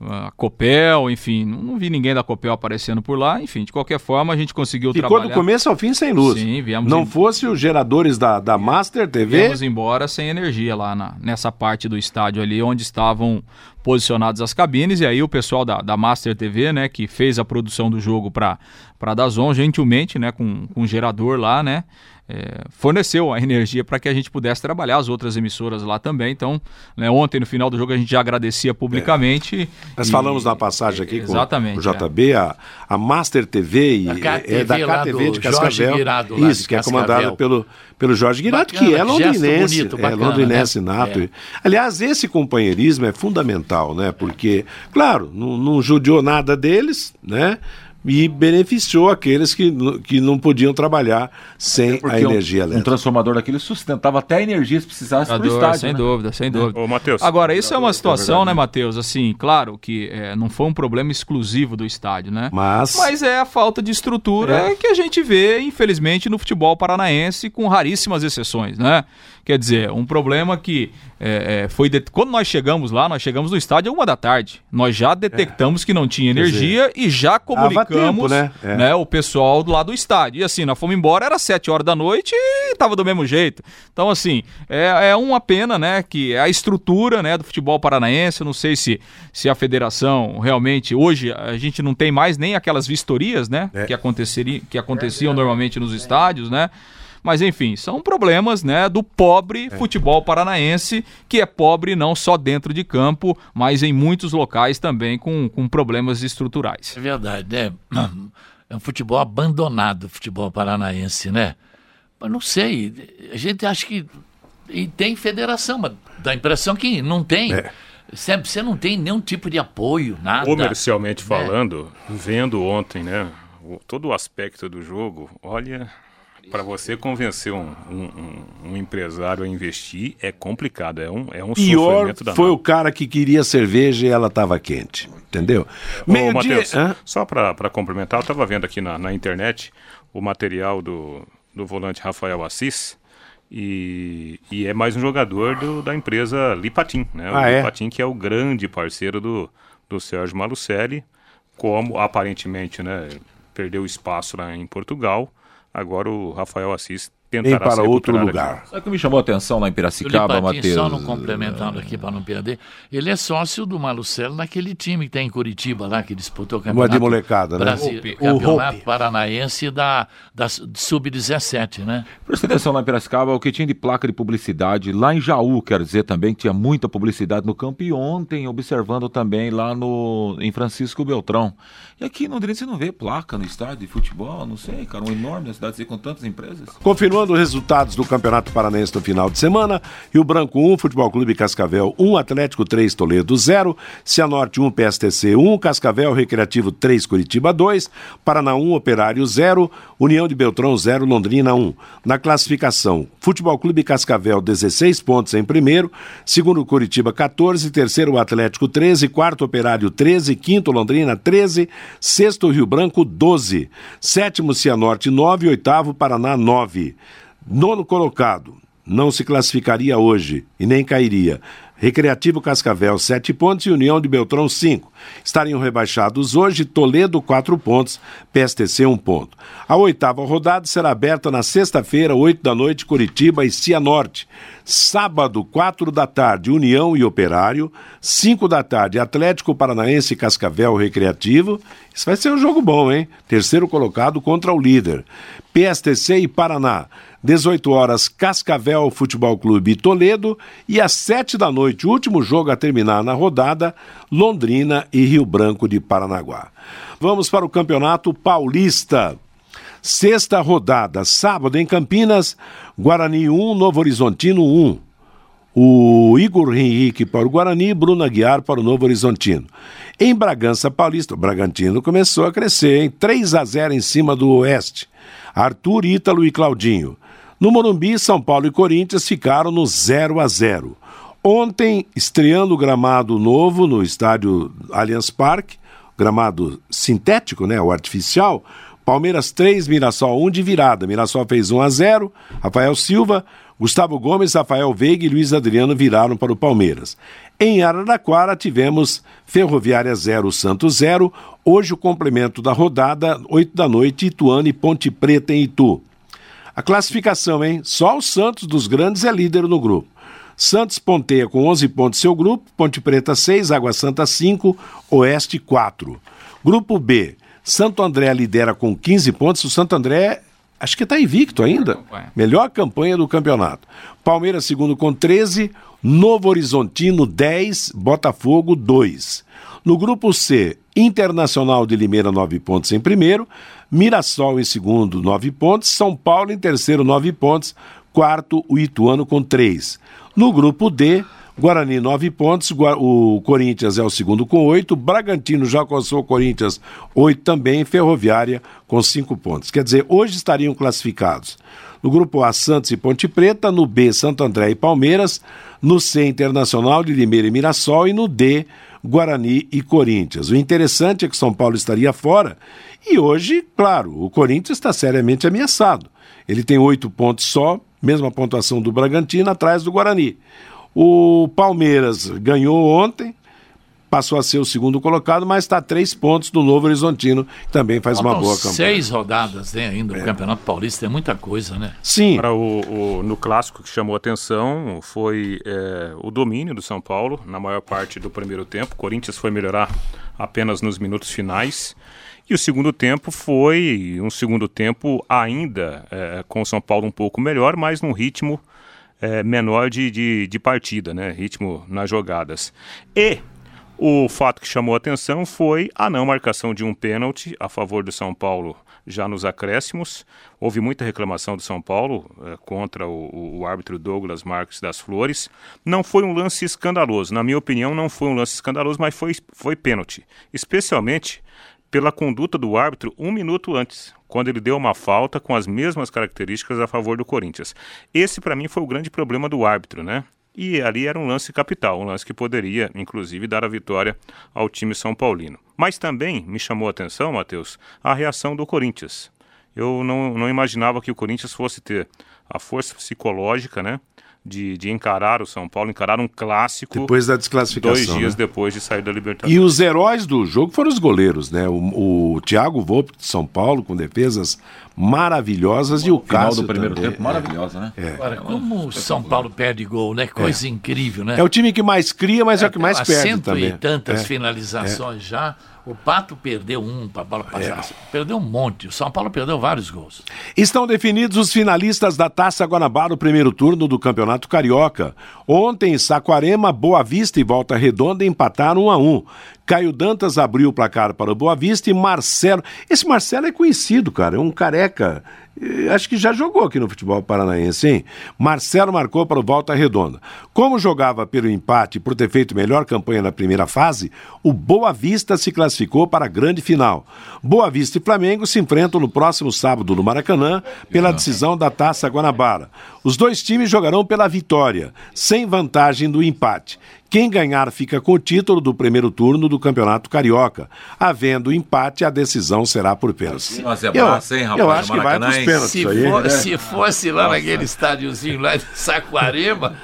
[0.00, 3.42] A Copel, enfim, não, vi ninguém da Copel aparecendo por lá.
[3.42, 5.30] Enfim, de qualquer forma, a gente conseguiu Ficou trabalhar.
[5.30, 6.38] do começo ao fim sem luz.
[6.38, 9.38] Sim, viemos Não em- fosse os geradores da, da Master TV.
[9.38, 13.42] Viemos embora sem energia lá na- nessa parte do estádio ali onde estavam
[13.82, 17.44] posicionadas as cabines e aí o pessoal da, da Master TV, né, que fez a
[17.44, 18.56] produção do jogo para
[19.00, 21.84] para Dazon, gentilmente, né, com, com um gerador lá, né,
[22.28, 26.30] é, forneceu a energia para que a gente pudesse trabalhar as outras emissoras lá também.
[26.30, 26.60] Então,
[26.96, 29.68] né, ontem no final do jogo a gente já agradecia publicamente.
[29.96, 32.54] Nós e- falamos na passagem aqui Exatamente, com o JB, a,
[32.88, 35.70] a Master TV e Da KTV é da KTV de Cascavel.
[35.70, 37.06] Jorge Guirado lá Isso, de que é Cascavel.
[37.06, 37.66] comandada pelo,
[37.98, 39.76] pelo Jorge Guirado, Bacana, que é londrinense.
[39.76, 40.92] bonito, é bacana, londrinense né?
[40.92, 41.20] nato.
[41.20, 41.28] É.
[41.64, 44.12] Aliás, esse companheirismo é fundamental, né?
[44.12, 47.58] Porque, claro, não, não judiou nada deles, né?
[48.04, 52.84] E beneficiou aqueles que, que não podiam trabalhar sem a Porque um- energia um, elétrica.
[52.84, 55.80] transformador daquele sustentava até a energia se precisasse Jogador, estádio.
[55.80, 55.98] sem né?
[55.98, 56.78] dúvida, sem dúvida.
[56.78, 57.20] Ô, Matheus.
[57.22, 58.54] Agora, isso é uma situação, verdade, né, né?
[58.56, 58.96] Matheus?
[58.96, 62.48] Assim, claro que é, não foi um problema exclusivo do estádio, né?
[62.52, 67.50] Mas, Mas é a falta de estrutura que a gente vê, infelizmente, no futebol paranaense,
[67.50, 69.04] com raríssimas exceções, né?
[69.44, 72.00] Quer dizer, um problema que é, é, foi de...
[72.00, 74.62] quando nós chegamos lá, nós chegamos no estádio uma da tarde.
[74.70, 75.86] Nós já detectamos é.
[75.86, 78.50] que não tinha energia dizer, e já comunicamos tempo, né?
[78.62, 78.76] É.
[78.76, 78.94] né?
[78.94, 80.40] o pessoal do lado do estádio.
[80.40, 83.62] E assim, nós fomos embora, era sete horas da noite e tava do mesmo jeito.
[83.92, 86.02] Então, assim, é, é uma pena, né?
[86.02, 89.00] Que a estrutura né, do futebol paranaense, eu não sei se,
[89.32, 90.94] se a federação realmente.
[90.94, 93.70] Hoje a gente não tem mais nem aquelas vistorias, né?
[93.74, 93.86] É.
[93.86, 96.70] Que, aconteceria, que aconteciam normalmente nos estádios, né?
[97.22, 99.70] Mas enfim, são problemas né, do pobre é.
[99.70, 105.18] futebol paranaense, que é pobre não só dentro de campo, mas em muitos locais também
[105.18, 106.94] com, com problemas estruturais.
[106.96, 107.72] É verdade, né?
[108.70, 111.54] É um futebol abandonado, o futebol paranaense, né?
[112.20, 112.92] Mas não sei,
[113.32, 114.04] a gente acha que.
[114.68, 117.54] E tem federação, mas dá a impressão que não tem.
[117.54, 117.72] É.
[118.12, 120.46] Você não tem nenhum tipo de apoio, nada.
[120.46, 121.28] Comercialmente né?
[121.28, 123.30] falando, vendo ontem, né?
[123.86, 125.90] todo o aspecto do jogo, olha,
[126.50, 131.52] para você convencer um, um, um, empresário a investir é complicado, é um, é um
[131.52, 135.66] Pior foi o cara que queria cerveja e ela estava quente, entendeu?
[136.06, 136.96] Meio Mateus, dia...
[137.04, 139.72] só para complementar, eu estava vendo aqui na, na internet
[140.12, 142.96] o material do, do volante Rafael Assis,
[143.50, 147.32] e, e, é mais um jogador do, da empresa Lipatim, né?
[147.32, 147.56] O ah, é?
[147.56, 149.48] Lipatim, que é o grande parceiro do,
[149.88, 151.02] do Sérgio Malucelli,
[151.56, 153.08] como aparentemente, né,
[153.54, 155.32] perdeu espaço lá em Portugal
[155.78, 158.66] Agora o Rafael Assis tentará para outro lugar.
[158.66, 160.74] Sabe o que me chamou a atenção lá em Piracicaba, Matheus?
[160.74, 162.58] Só não complementando aqui para não perder,
[162.90, 166.62] ele é sócio do Malucelo naquele time que tem em Curitiba lá, que disputou o
[166.62, 167.64] campeonato Uma de molecada, né?
[167.64, 172.04] Brasil, o campeonato paranaense da, da Sub-17, né?
[172.26, 175.60] Presta atenção lá em Piracicaba, o que tinha de placa de publicidade, lá em Jaú,
[175.62, 180.36] quer dizer também que tinha muita publicidade no campo, e ontem observando também lá no,
[180.40, 181.54] em Francisco Beltrão.
[182.00, 185.02] E aqui no Londrina você não vê placa no estádio de futebol, não sei, cara,
[185.02, 186.68] um enorme na cidade com tantas empresas.
[186.80, 189.82] Continuando resultados do Campeonato Paranaense no final de semana,
[190.14, 195.58] Rio Branco 1, Futebol Clube Cascavel 1, Atlético 3, Toledo 0, Cianorte 1, PSTC 1,
[195.58, 197.90] Cascavel Recreativo 3, Curitiba 2,
[198.24, 199.68] Paraná 1, Operário 0,
[199.98, 201.74] União de Beltrão 0, Londrina 1.
[202.04, 205.90] Na classificação, Futebol Clube Cascavel 16 pontos em primeiro,
[206.24, 211.68] segundo Curitiba 14, terceiro Atlético 13, quarto Operário 13, quinto Londrina 13,
[212.00, 213.70] sexto Rio Branco 12,
[214.00, 216.94] sétimo Cianorte 9, oitavo Paraná 9.
[217.46, 221.40] Nono colocado, não se classificaria hoje e nem cairia.
[221.80, 224.92] Recreativo Cascavel, 7 pontos e União de Beltrão, 5.
[225.24, 228.00] Estariam rebaixados hoje Toledo, 4 pontos,
[228.32, 229.36] PSTC, 1 ponto.
[229.68, 234.26] A oitava rodada será aberta na sexta-feira, 8 da noite, Curitiba e Cianorte.
[234.64, 237.72] Sábado, 4 da tarde, União e Operário.
[238.00, 241.60] 5 da tarde, Atlético Paranaense e Cascavel Recreativo.
[241.94, 243.06] Isso vai ser um jogo bom, hein?
[243.28, 245.04] Terceiro colocado contra o líder.
[245.54, 246.86] PSTC e Paraná.
[247.22, 250.38] 18 horas, Cascavel Futebol Clube Toledo.
[250.68, 253.74] E às 7 da noite, último jogo a terminar na rodada,
[254.10, 256.48] Londrina e Rio Branco de Paranaguá.
[257.00, 259.16] Vamos para o Campeonato Paulista.
[259.82, 262.36] Sexta rodada, sábado em Campinas,
[262.78, 264.78] Guarani 1, Novo Horizontino 1.
[265.54, 269.46] O Igor Henrique para o Guarani, Bruno Aguiar para o Novo Horizontino.
[269.98, 274.30] Em Bragança Paulista, o Bragantino começou a crescer em 3 a 0 em cima do
[274.30, 274.88] Oeste.
[275.34, 276.96] Arthur, Ítalo e Claudinho.
[277.40, 280.76] No Morumbi, São Paulo e Corinthians ficaram no 0 a 0.
[281.22, 285.56] Ontem, estreando o gramado novo no estádio Allianz Parque,
[285.96, 288.42] gramado sintético, né, o artificial,
[288.84, 290.86] Palmeiras 3, Mirassol 1 de virada.
[290.86, 292.12] Mirassol fez 1 a 0.
[292.42, 293.24] Rafael Silva,
[293.60, 296.96] Gustavo Gomes, Rafael Veiga e Luiz Adriano viraram para o Palmeiras.
[297.38, 301.12] Em Araraquara tivemos Ferroviária 0, Santos 0.
[301.44, 305.82] Hoje o complemento da rodada, 8 da noite, Ituano e Ponte Preta em Itu.
[306.58, 307.60] A classificação, hein?
[307.62, 309.86] Só o Santos dos grandes é líder no grupo.
[310.36, 314.58] Santos ponteia com 11 pontos seu grupo, Ponte Preta 6, Água Santa 5,
[314.90, 316.00] Oeste 4.
[316.44, 320.20] Grupo B, Santo André lidera com 15 pontos, o Santo André
[320.58, 321.76] acho que está invicto ainda.
[321.76, 322.12] Campanha.
[322.16, 323.68] Melhor campanha do campeonato.
[324.02, 329.24] Palmeiras segundo com 13, Novo Horizontino 10, Botafogo 2.
[329.64, 333.28] No grupo C, Internacional de Limeira 9 pontos em primeiro,
[333.70, 335.68] Mirassol em segundo, nove pontos.
[335.68, 337.54] São Paulo em terceiro, nove pontos.
[337.92, 339.78] Quarto, o Ituano com três.
[340.16, 341.04] No grupo D,
[341.38, 342.50] Guarani, nove pontos.
[342.50, 344.74] O Corinthians é o segundo com oito.
[344.74, 346.60] Bragantino já alcançou o Corinthians,
[346.94, 347.64] oito também.
[347.64, 349.50] Ferroviária com cinco pontos.
[349.50, 351.36] Quer dizer, hoje estariam classificados.
[351.82, 353.52] No grupo A, Santos e Ponte Preta.
[353.52, 355.20] No B, Santo André e Palmeiras.
[355.60, 357.86] No C, Internacional de Limeira e Mirassol.
[357.86, 358.46] E no D,
[358.84, 360.30] Guarani e Corinthians.
[360.30, 362.36] O interessante é que São Paulo estaria fora
[362.86, 365.90] e hoje, claro, o Corinthians está seriamente ameaçado.
[366.28, 370.16] Ele tem oito pontos só, mesma pontuação do Bragantino, atrás do Guarani.
[370.74, 373.14] O Palmeiras ganhou ontem,
[373.90, 377.52] passou a ser o segundo colocado, mas está a três pontos do Novo Horizontino, que
[377.52, 378.54] também faz uma boa campanha.
[378.54, 381.74] Seis rodadas tem ainda o Campeonato Paulista, é muita coisa, né?
[381.82, 382.16] Sim.
[382.16, 386.80] Para o, o- no clássico que chamou a atenção foi é, o domínio do São
[386.80, 388.74] Paulo na maior parte do primeiro tempo.
[388.74, 389.70] O Corinthians foi melhorar
[390.18, 391.74] apenas nos minutos finais.
[392.28, 396.90] E o segundo tempo foi um segundo tempo ainda é, com o São Paulo um
[396.90, 398.38] pouco melhor, mas num ritmo
[399.00, 401.10] é, menor de, de, de partida, né?
[401.10, 402.52] Ritmo nas jogadas.
[402.94, 403.18] E
[403.78, 407.92] o fato que chamou atenção foi a não marcação de um pênalti a favor do
[407.92, 408.56] São Paulo
[408.86, 410.04] já nos acréscimos.
[410.40, 414.80] Houve muita reclamação do São Paulo eh, contra o, o- o árbitro Douglas Marques das
[414.80, 415.28] Flores.
[415.64, 417.12] Não foi um lance escandaloso.
[417.12, 420.04] Na minha opinião, não foi um lance escandaloso, mas foi, foi pênalti.
[420.32, 421.22] Especialmente
[421.70, 425.90] pela conduta do árbitro um minuto antes, quando ele deu uma falta com as mesmas
[425.90, 427.54] características a favor do Corinthians.
[427.92, 430.02] Esse, para mim, foi o grande problema do árbitro, né?
[430.40, 433.98] E ali era um lance capital, um lance que poderia, inclusive, dar a vitória
[434.32, 435.36] ao time São Paulino.
[435.56, 439.10] Mas também me chamou a atenção, Matheus, a reação do Corinthians.
[439.56, 441.88] Eu não, não imaginava que o Corinthians fosse ter
[442.30, 443.80] a força psicológica, né?
[444.26, 446.78] De, de encarar o São Paulo, encarar um clássico.
[446.78, 448.18] Depois da desclassificação, Dois dias né?
[448.26, 449.34] depois de sair da Libertadores.
[449.34, 451.48] E os heróis do jogo foram os goleiros, né?
[451.48, 454.38] O, o Thiago Volpe de São Paulo, com defesas
[454.76, 456.90] maravilhosas, e o Final Cássio do primeiro também.
[456.90, 457.72] tempo, maravilhosa, né?
[457.76, 457.88] É.
[457.94, 460.06] Agora, como o São Paulo perde gol, né?
[460.06, 461.18] Coisa incrível, né?
[461.18, 463.44] É o time que mais cria, mas é, o que mais perde cento também.
[463.48, 464.04] e tantas É.
[464.04, 465.36] finalizações já.
[465.66, 467.62] O Pato perdeu um para a bola passar.
[467.92, 468.68] Perdeu um monte.
[468.68, 470.00] O São Paulo perdeu vários gols.
[470.34, 474.94] Estão definidos os finalistas da Taça Guanabara, o primeiro turno do Campeonato Carioca.
[475.26, 479.04] Ontem, Saquarema, Boa Vista e Volta Redonda empataram 1 a 1.
[479.44, 482.44] Caio Dantas abriu o placar para o Boa Vista e Marcelo.
[482.70, 485.02] Esse Marcelo é conhecido, cara, é um careca.
[485.72, 487.84] Acho que já jogou aqui no futebol paranaense, hein?
[488.18, 490.00] Marcelo marcou para o Volta Redonda.
[490.32, 493.90] Como jogava pelo empate por ter feito melhor campanha na primeira fase,
[494.22, 496.86] o Boa Vista se classificou para a grande final.
[497.22, 501.88] Boa Vista e Flamengo se enfrentam no próximo sábado no Maracanã pela decisão da Taça
[501.88, 502.50] Guanabara.
[502.82, 506.58] Os dois times jogarão pela vitória, sem vantagem do empate.
[506.90, 510.48] Quem ganhar fica com o título do primeiro turno do Campeonato Carioca.
[510.80, 513.42] Havendo empate, a decisão será por pênalti.
[513.42, 515.24] Nossa, é eu, massa, hein, rapaz, eu acho que vai hein?
[515.26, 515.90] pênaltis Se, aí.
[515.90, 516.08] for- né?
[516.08, 519.54] se fosse lá naquele estádiozinho lá de Saquarema,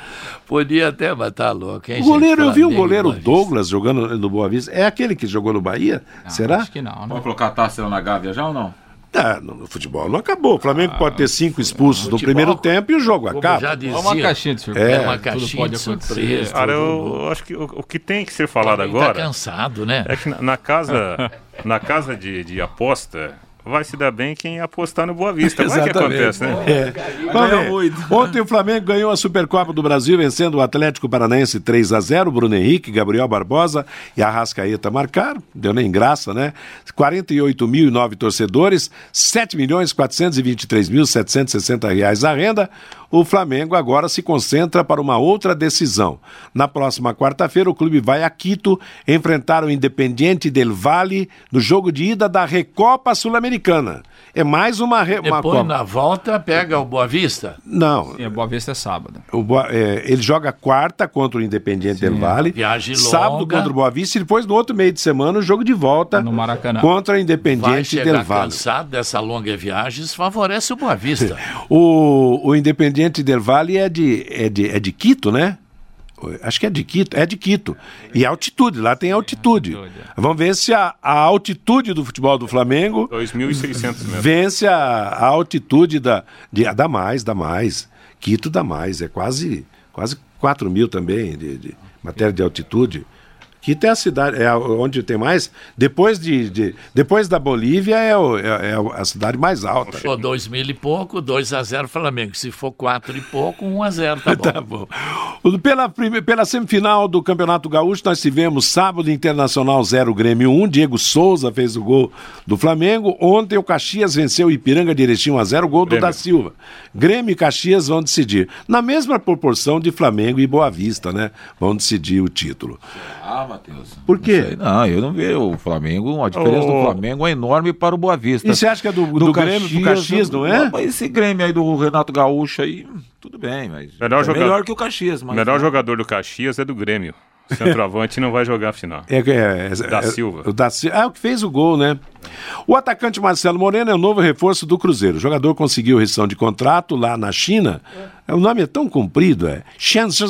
[0.46, 2.48] podia até matar louco, hein, O goleiro, gente?
[2.48, 3.30] eu vi Flamengo, goleiro Boa Vista.
[3.30, 4.70] Douglas jogando no Boa Vista.
[4.72, 6.02] É aquele que jogou no Bahia?
[6.28, 6.56] Será?
[6.58, 7.06] Acho que não, né?
[7.08, 8.74] Vamos colocar a taça na Gávea já ou não?
[9.14, 10.56] Ah, no, no futebol não acabou.
[10.56, 13.60] O Flamengo pode ter cinco expulsos no Ah, futebol, primeiro tempo e o jogo acaba.
[13.60, 14.90] já dizia, É uma caixinha de surpresa.
[14.90, 16.14] É uma tudo caixinha pode de acontecer.
[16.14, 16.52] surpresa.
[16.52, 19.14] Cara, tudo- eu, eu acho que o, o que tem que ser falado Flamengo agora
[19.14, 20.04] Tá cansado, né?
[20.08, 21.30] é que na, na casa,
[21.64, 23.34] na casa de, de aposta
[23.64, 25.66] vai se dar bem quem apostar no Boa Vista.
[25.66, 26.22] Vai que Exatamente.
[26.22, 26.64] acontece, né?
[26.66, 26.90] É.
[26.90, 27.94] Ver.
[28.10, 32.30] Ontem o Flamengo ganhou a Supercopa do Brasil, vencendo o Atlético Paranaense 3 a 0
[32.30, 33.86] Bruno Henrique, Gabriel Barbosa
[34.16, 35.42] e Arrascaeta marcaram.
[35.54, 36.52] Deu nem graça, né?
[36.96, 42.70] 48.009 torcedores, 7 milhões 423 mil 760 reais a renda.
[43.16, 46.18] O Flamengo agora se concentra para uma outra decisão.
[46.52, 51.92] Na próxima quarta-feira, o clube vai a Quito enfrentar o Independiente del Valle no jogo
[51.92, 54.02] de ida da Recopa Sul-Americana.
[54.34, 55.20] É mais uma, re...
[55.20, 55.62] uma Depois, Copa.
[55.62, 57.54] na volta, pega o Boa Vista.
[57.64, 59.22] Não, a Boa Vista é sábado.
[59.32, 63.56] o Boa- é, ele joga quarta contra o Independiente del Valle, Viagem sábado longa.
[63.56, 66.20] contra o Boa Vista e depois no outro meio de semana o jogo de volta
[66.20, 66.80] No Maracanã.
[66.80, 68.50] contra o Independiente del Valle.
[68.50, 71.36] cansado dessa longa viagem, isso favorece o Boa Vista.
[71.70, 75.58] O, o Independiente del Valle é de, é, de, é de Quito, né?
[76.42, 77.76] Acho que é de Quito, é de Quito.
[78.14, 79.76] E altitude, lá tem altitude.
[80.16, 84.02] Vamos ver se a, a altitude do futebol do Flamengo 2.600 metros.
[84.22, 86.24] vence a, a altitude da.
[86.52, 87.88] De, dá mais, dá mais.
[88.20, 93.06] Quito dá mais, é quase, quase 4 mil também de, de matéria de altitude.
[93.64, 95.50] Quito é a cidade, é a- onde tem mais.
[95.76, 99.96] Depois, de, de- depois da Bolívia, é, o- é- é a cidade mais alta.
[99.98, 102.34] For dois mil e pouco, 2 a 0 Flamengo.
[102.36, 104.42] Se for quatro e pouco, 1 a 0 tá bom.
[104.52, 104.86] Tá bom.
[105.62, 110.68] Pela, pela semifinal do Campeonato Gaúcho, nós tivemos sábado Internacional 0, Grêmio 1.
[110.68, 112.12] Diego Souza fez o gol
[112.46, 113.16] do Flamengo.
[113.20, 116.06] Ontem o Caxias venceu o Ipiranga de Erechim 1 a 0, gol do Grêmio.
[116.06, 116.52] da Silva.
[116.94, 118.48] Grêmio e Caxias vão decidir.
[118.68, 121.30] Na mesma proporção de Flamengo e Boa Vista, né?
[121.58, 122.78] Vão decidir o título.
[123.22, 123.94] Ah, Matheus.
[124.06, 124.40] Por quê?
[124.40, 126.84] Não, sei, não, eu não vejo o Flamengo, a diferença do Ô.
[126.84, 128.46] Flamengo é enorme para o Boa Vista.
[128.48, 130.70] E você acha que é do, do, Grêmio pro Caxias, não é?
[130.70, 132.86] mas Esse Grêmio aí do Renato Gaúcho aí,
[133.20, 135.22] tudo bem, mas Melhor é joga- melhor que o Caxias.
[135.22, 137.14] O Mas, melhor jogador do Caxias é do Grêmio.
[137.52, 139.02] Centroavante não vai jogar a final.
[139.08, 140.42] É, é, é, da é, Silva.
[140.48, 141.98] O da, ah, o que fez o gol, né?
[142.66, 145.18] O atacante Marcelo Moreno é o novo reforço do Cruzeiro.
[145.18, 147.82] O jogador conseguiu rescisão de contrato lá na China.
[148.26, 148.32] É.
[148.32, 150.26] O nome é tão comprido, é Shenzhen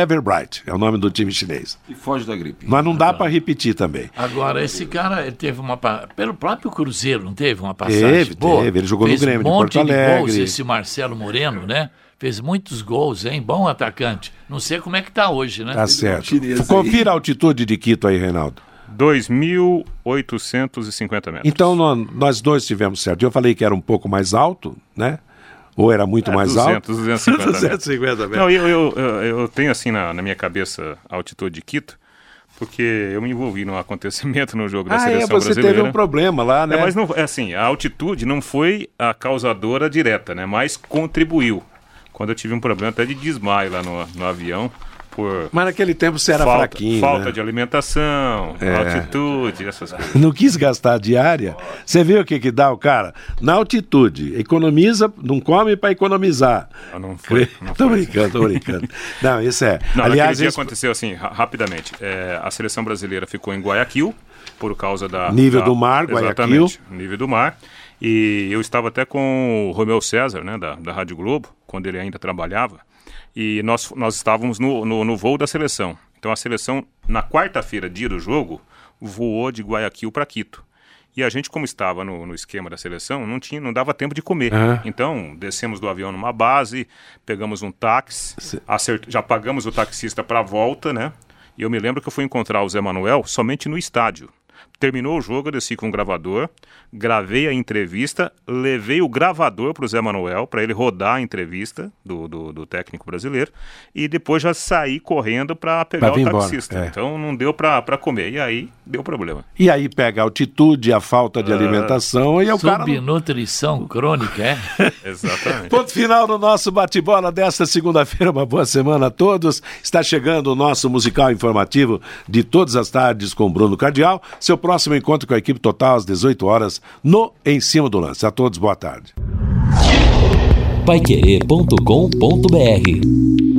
[0.00, 0.62] Everbright.
[0.64, 1.76] É o nome do time chinês.
[1.88, 2.64] E foge da gripe.
[2.68, 4.08] Mas não dá para repetir também.
[4.16, 5.76] Agora, esse cara ele teve uma.
[6.14, 8.62] Pelo próprio Cruzeiro, não teve uma passagem teve, boa?
[8.62, 10.12] Teve, ele jogou Fez no Grêmio um monte de Porto Alegre.
[10.12, 11.90] De gols, esse Marcelo Moreno, né?
[12.20, 13.40] Fez muitos gols, hein?
[13.40, 14.30] Bom atacante.
[14.46, 15.72] Não sei como é que tá hoje, né?
[15.72, 16.34] Tá certo.
[16.68, 18.60] Confira a altitude de Quito aí, Reinaldo.
[18.94, 21.46] 2.850 metros.
[21.46, 23.22] Então nós, dois tivemos certo.
[23.22, 25.18] Eu falei que era um pouco mais alto, né?
[25.74, 26.92] Ou era muito é, mais 200, alto?
[26.92, 28.38] 250 250 metros.
[28.38, 31.98] Não, eu, eu, eu, eu tenho assim na, na, minha cabeça a altitude de Quito,
[32.58, 35.78] porque eu me envolvi num acontecimento no jogo da ah, seleção é, você brasileira.
[35.78, 36.76] teve um problema lá, né?
[36.76, 40.44] É, mas não, é assim, a altitude não foi a causadora direta, né?
[40.44, 41.64] Mas contribuiu.
[42.20, 44.70] Quando eu tive um problema até de desmaio lá no, no avião,
[45.10, 45.48] por.
[45.50, 47.00] Mas naquele tempo você era falta, fraquinho.
[47.00, 47.32] Falta né?
[47.32, 48.76] de alimentação, é.
[48.76, 50.14] altitude, essas coisas.
[50.14, 51.56] Não quis gastar diária.
[51.82, 53.14] Você viu o que, que dá o cara?
[53.40, 56.68] Na altitude, economiza, não come para economizar.
[56.92, 57.48] Ah, não foi.
[57.58, 58.02] Não tô foi.
[58.02, 58.86] brincando, tô brincando.
[59.22, 59.78] Não, isso é.
[59.94, 60.60] Não, Aliás, isso...
[60.60, 61.94] aconteceu assim, ra rapidamente.
[62.02, 64.14] É, a seleção brasileira ficou em Guayaquil
[64.58, 65.32] por causa da.
[65.32, 66.66] Nível da, do mar, Guayaquil.
[66.66, 67.56] Exatamente, nível do mar.
[68.00, 72.00] E eu estava até com o Romeu César, né, da, da Rádio Globo, quando ele
[72.00, 72.80] ainda trabalhava,
[73.34, 75.96] e nós, nós estávamos no, no, no voo da seleção.
[76.18, 78.60] Então a seleção, na quarta-feira, dia do jogo,
[79.00, 80.64] voou de Guayaquil para Quito.
[81.16, 84.16] E a gente, como estava no, no, esquema da seleção, não, tinha, não dava tempo
[84.16, 84.52] de comer.
[84.84, 86.88] Então, descemos do avião numa base,
[87.24, 89.04] pegamos um táxi, acert...
[89.06, 91.12] já pagamos o taxista para a volta, né?
[91.56, 94.28] E eu me lembro que eu fui encontrar o Zé Manuel somente no estádio.
[94.80, 96.48] Terminou o jogo, eu desci com o gravador,
[96.90, 101.92] gravei a entrevista, levei o gravador para o Zé Manuel, para ele rodar a entrevista
[102.02, 103.52] do, do, do, técnico brasileiro,
[103.94, 106.78] e depois já saí correndo para pegar pra o taxista.
[106.78, 106.86] É.
[106.86, 109.44] Então não deu para comer, e aí deu problema.
[109.58, 112.84] E aí pega a altitude, a falta de uh, alimentação e o cara...
[112.84, 114.58] Subnutrição crônica, é?
[115.08, 115.68] Exatamente.
[115.68, 119.62] Ponto final no nosso bate-bola desta segunda-feira, uma boa semana a todos.
[119.82, 124.20] Está chegando o nosso musical informativo de todas as tardes com Bruno Cardial.
[124.38, 128.26] Seu próximo encontro com a equipe total às 18 horas no Em Cima do Lance.
[128.26, 129.14] A todos, boa tarde.
[130.84, 133.49] Paiquerê.com.br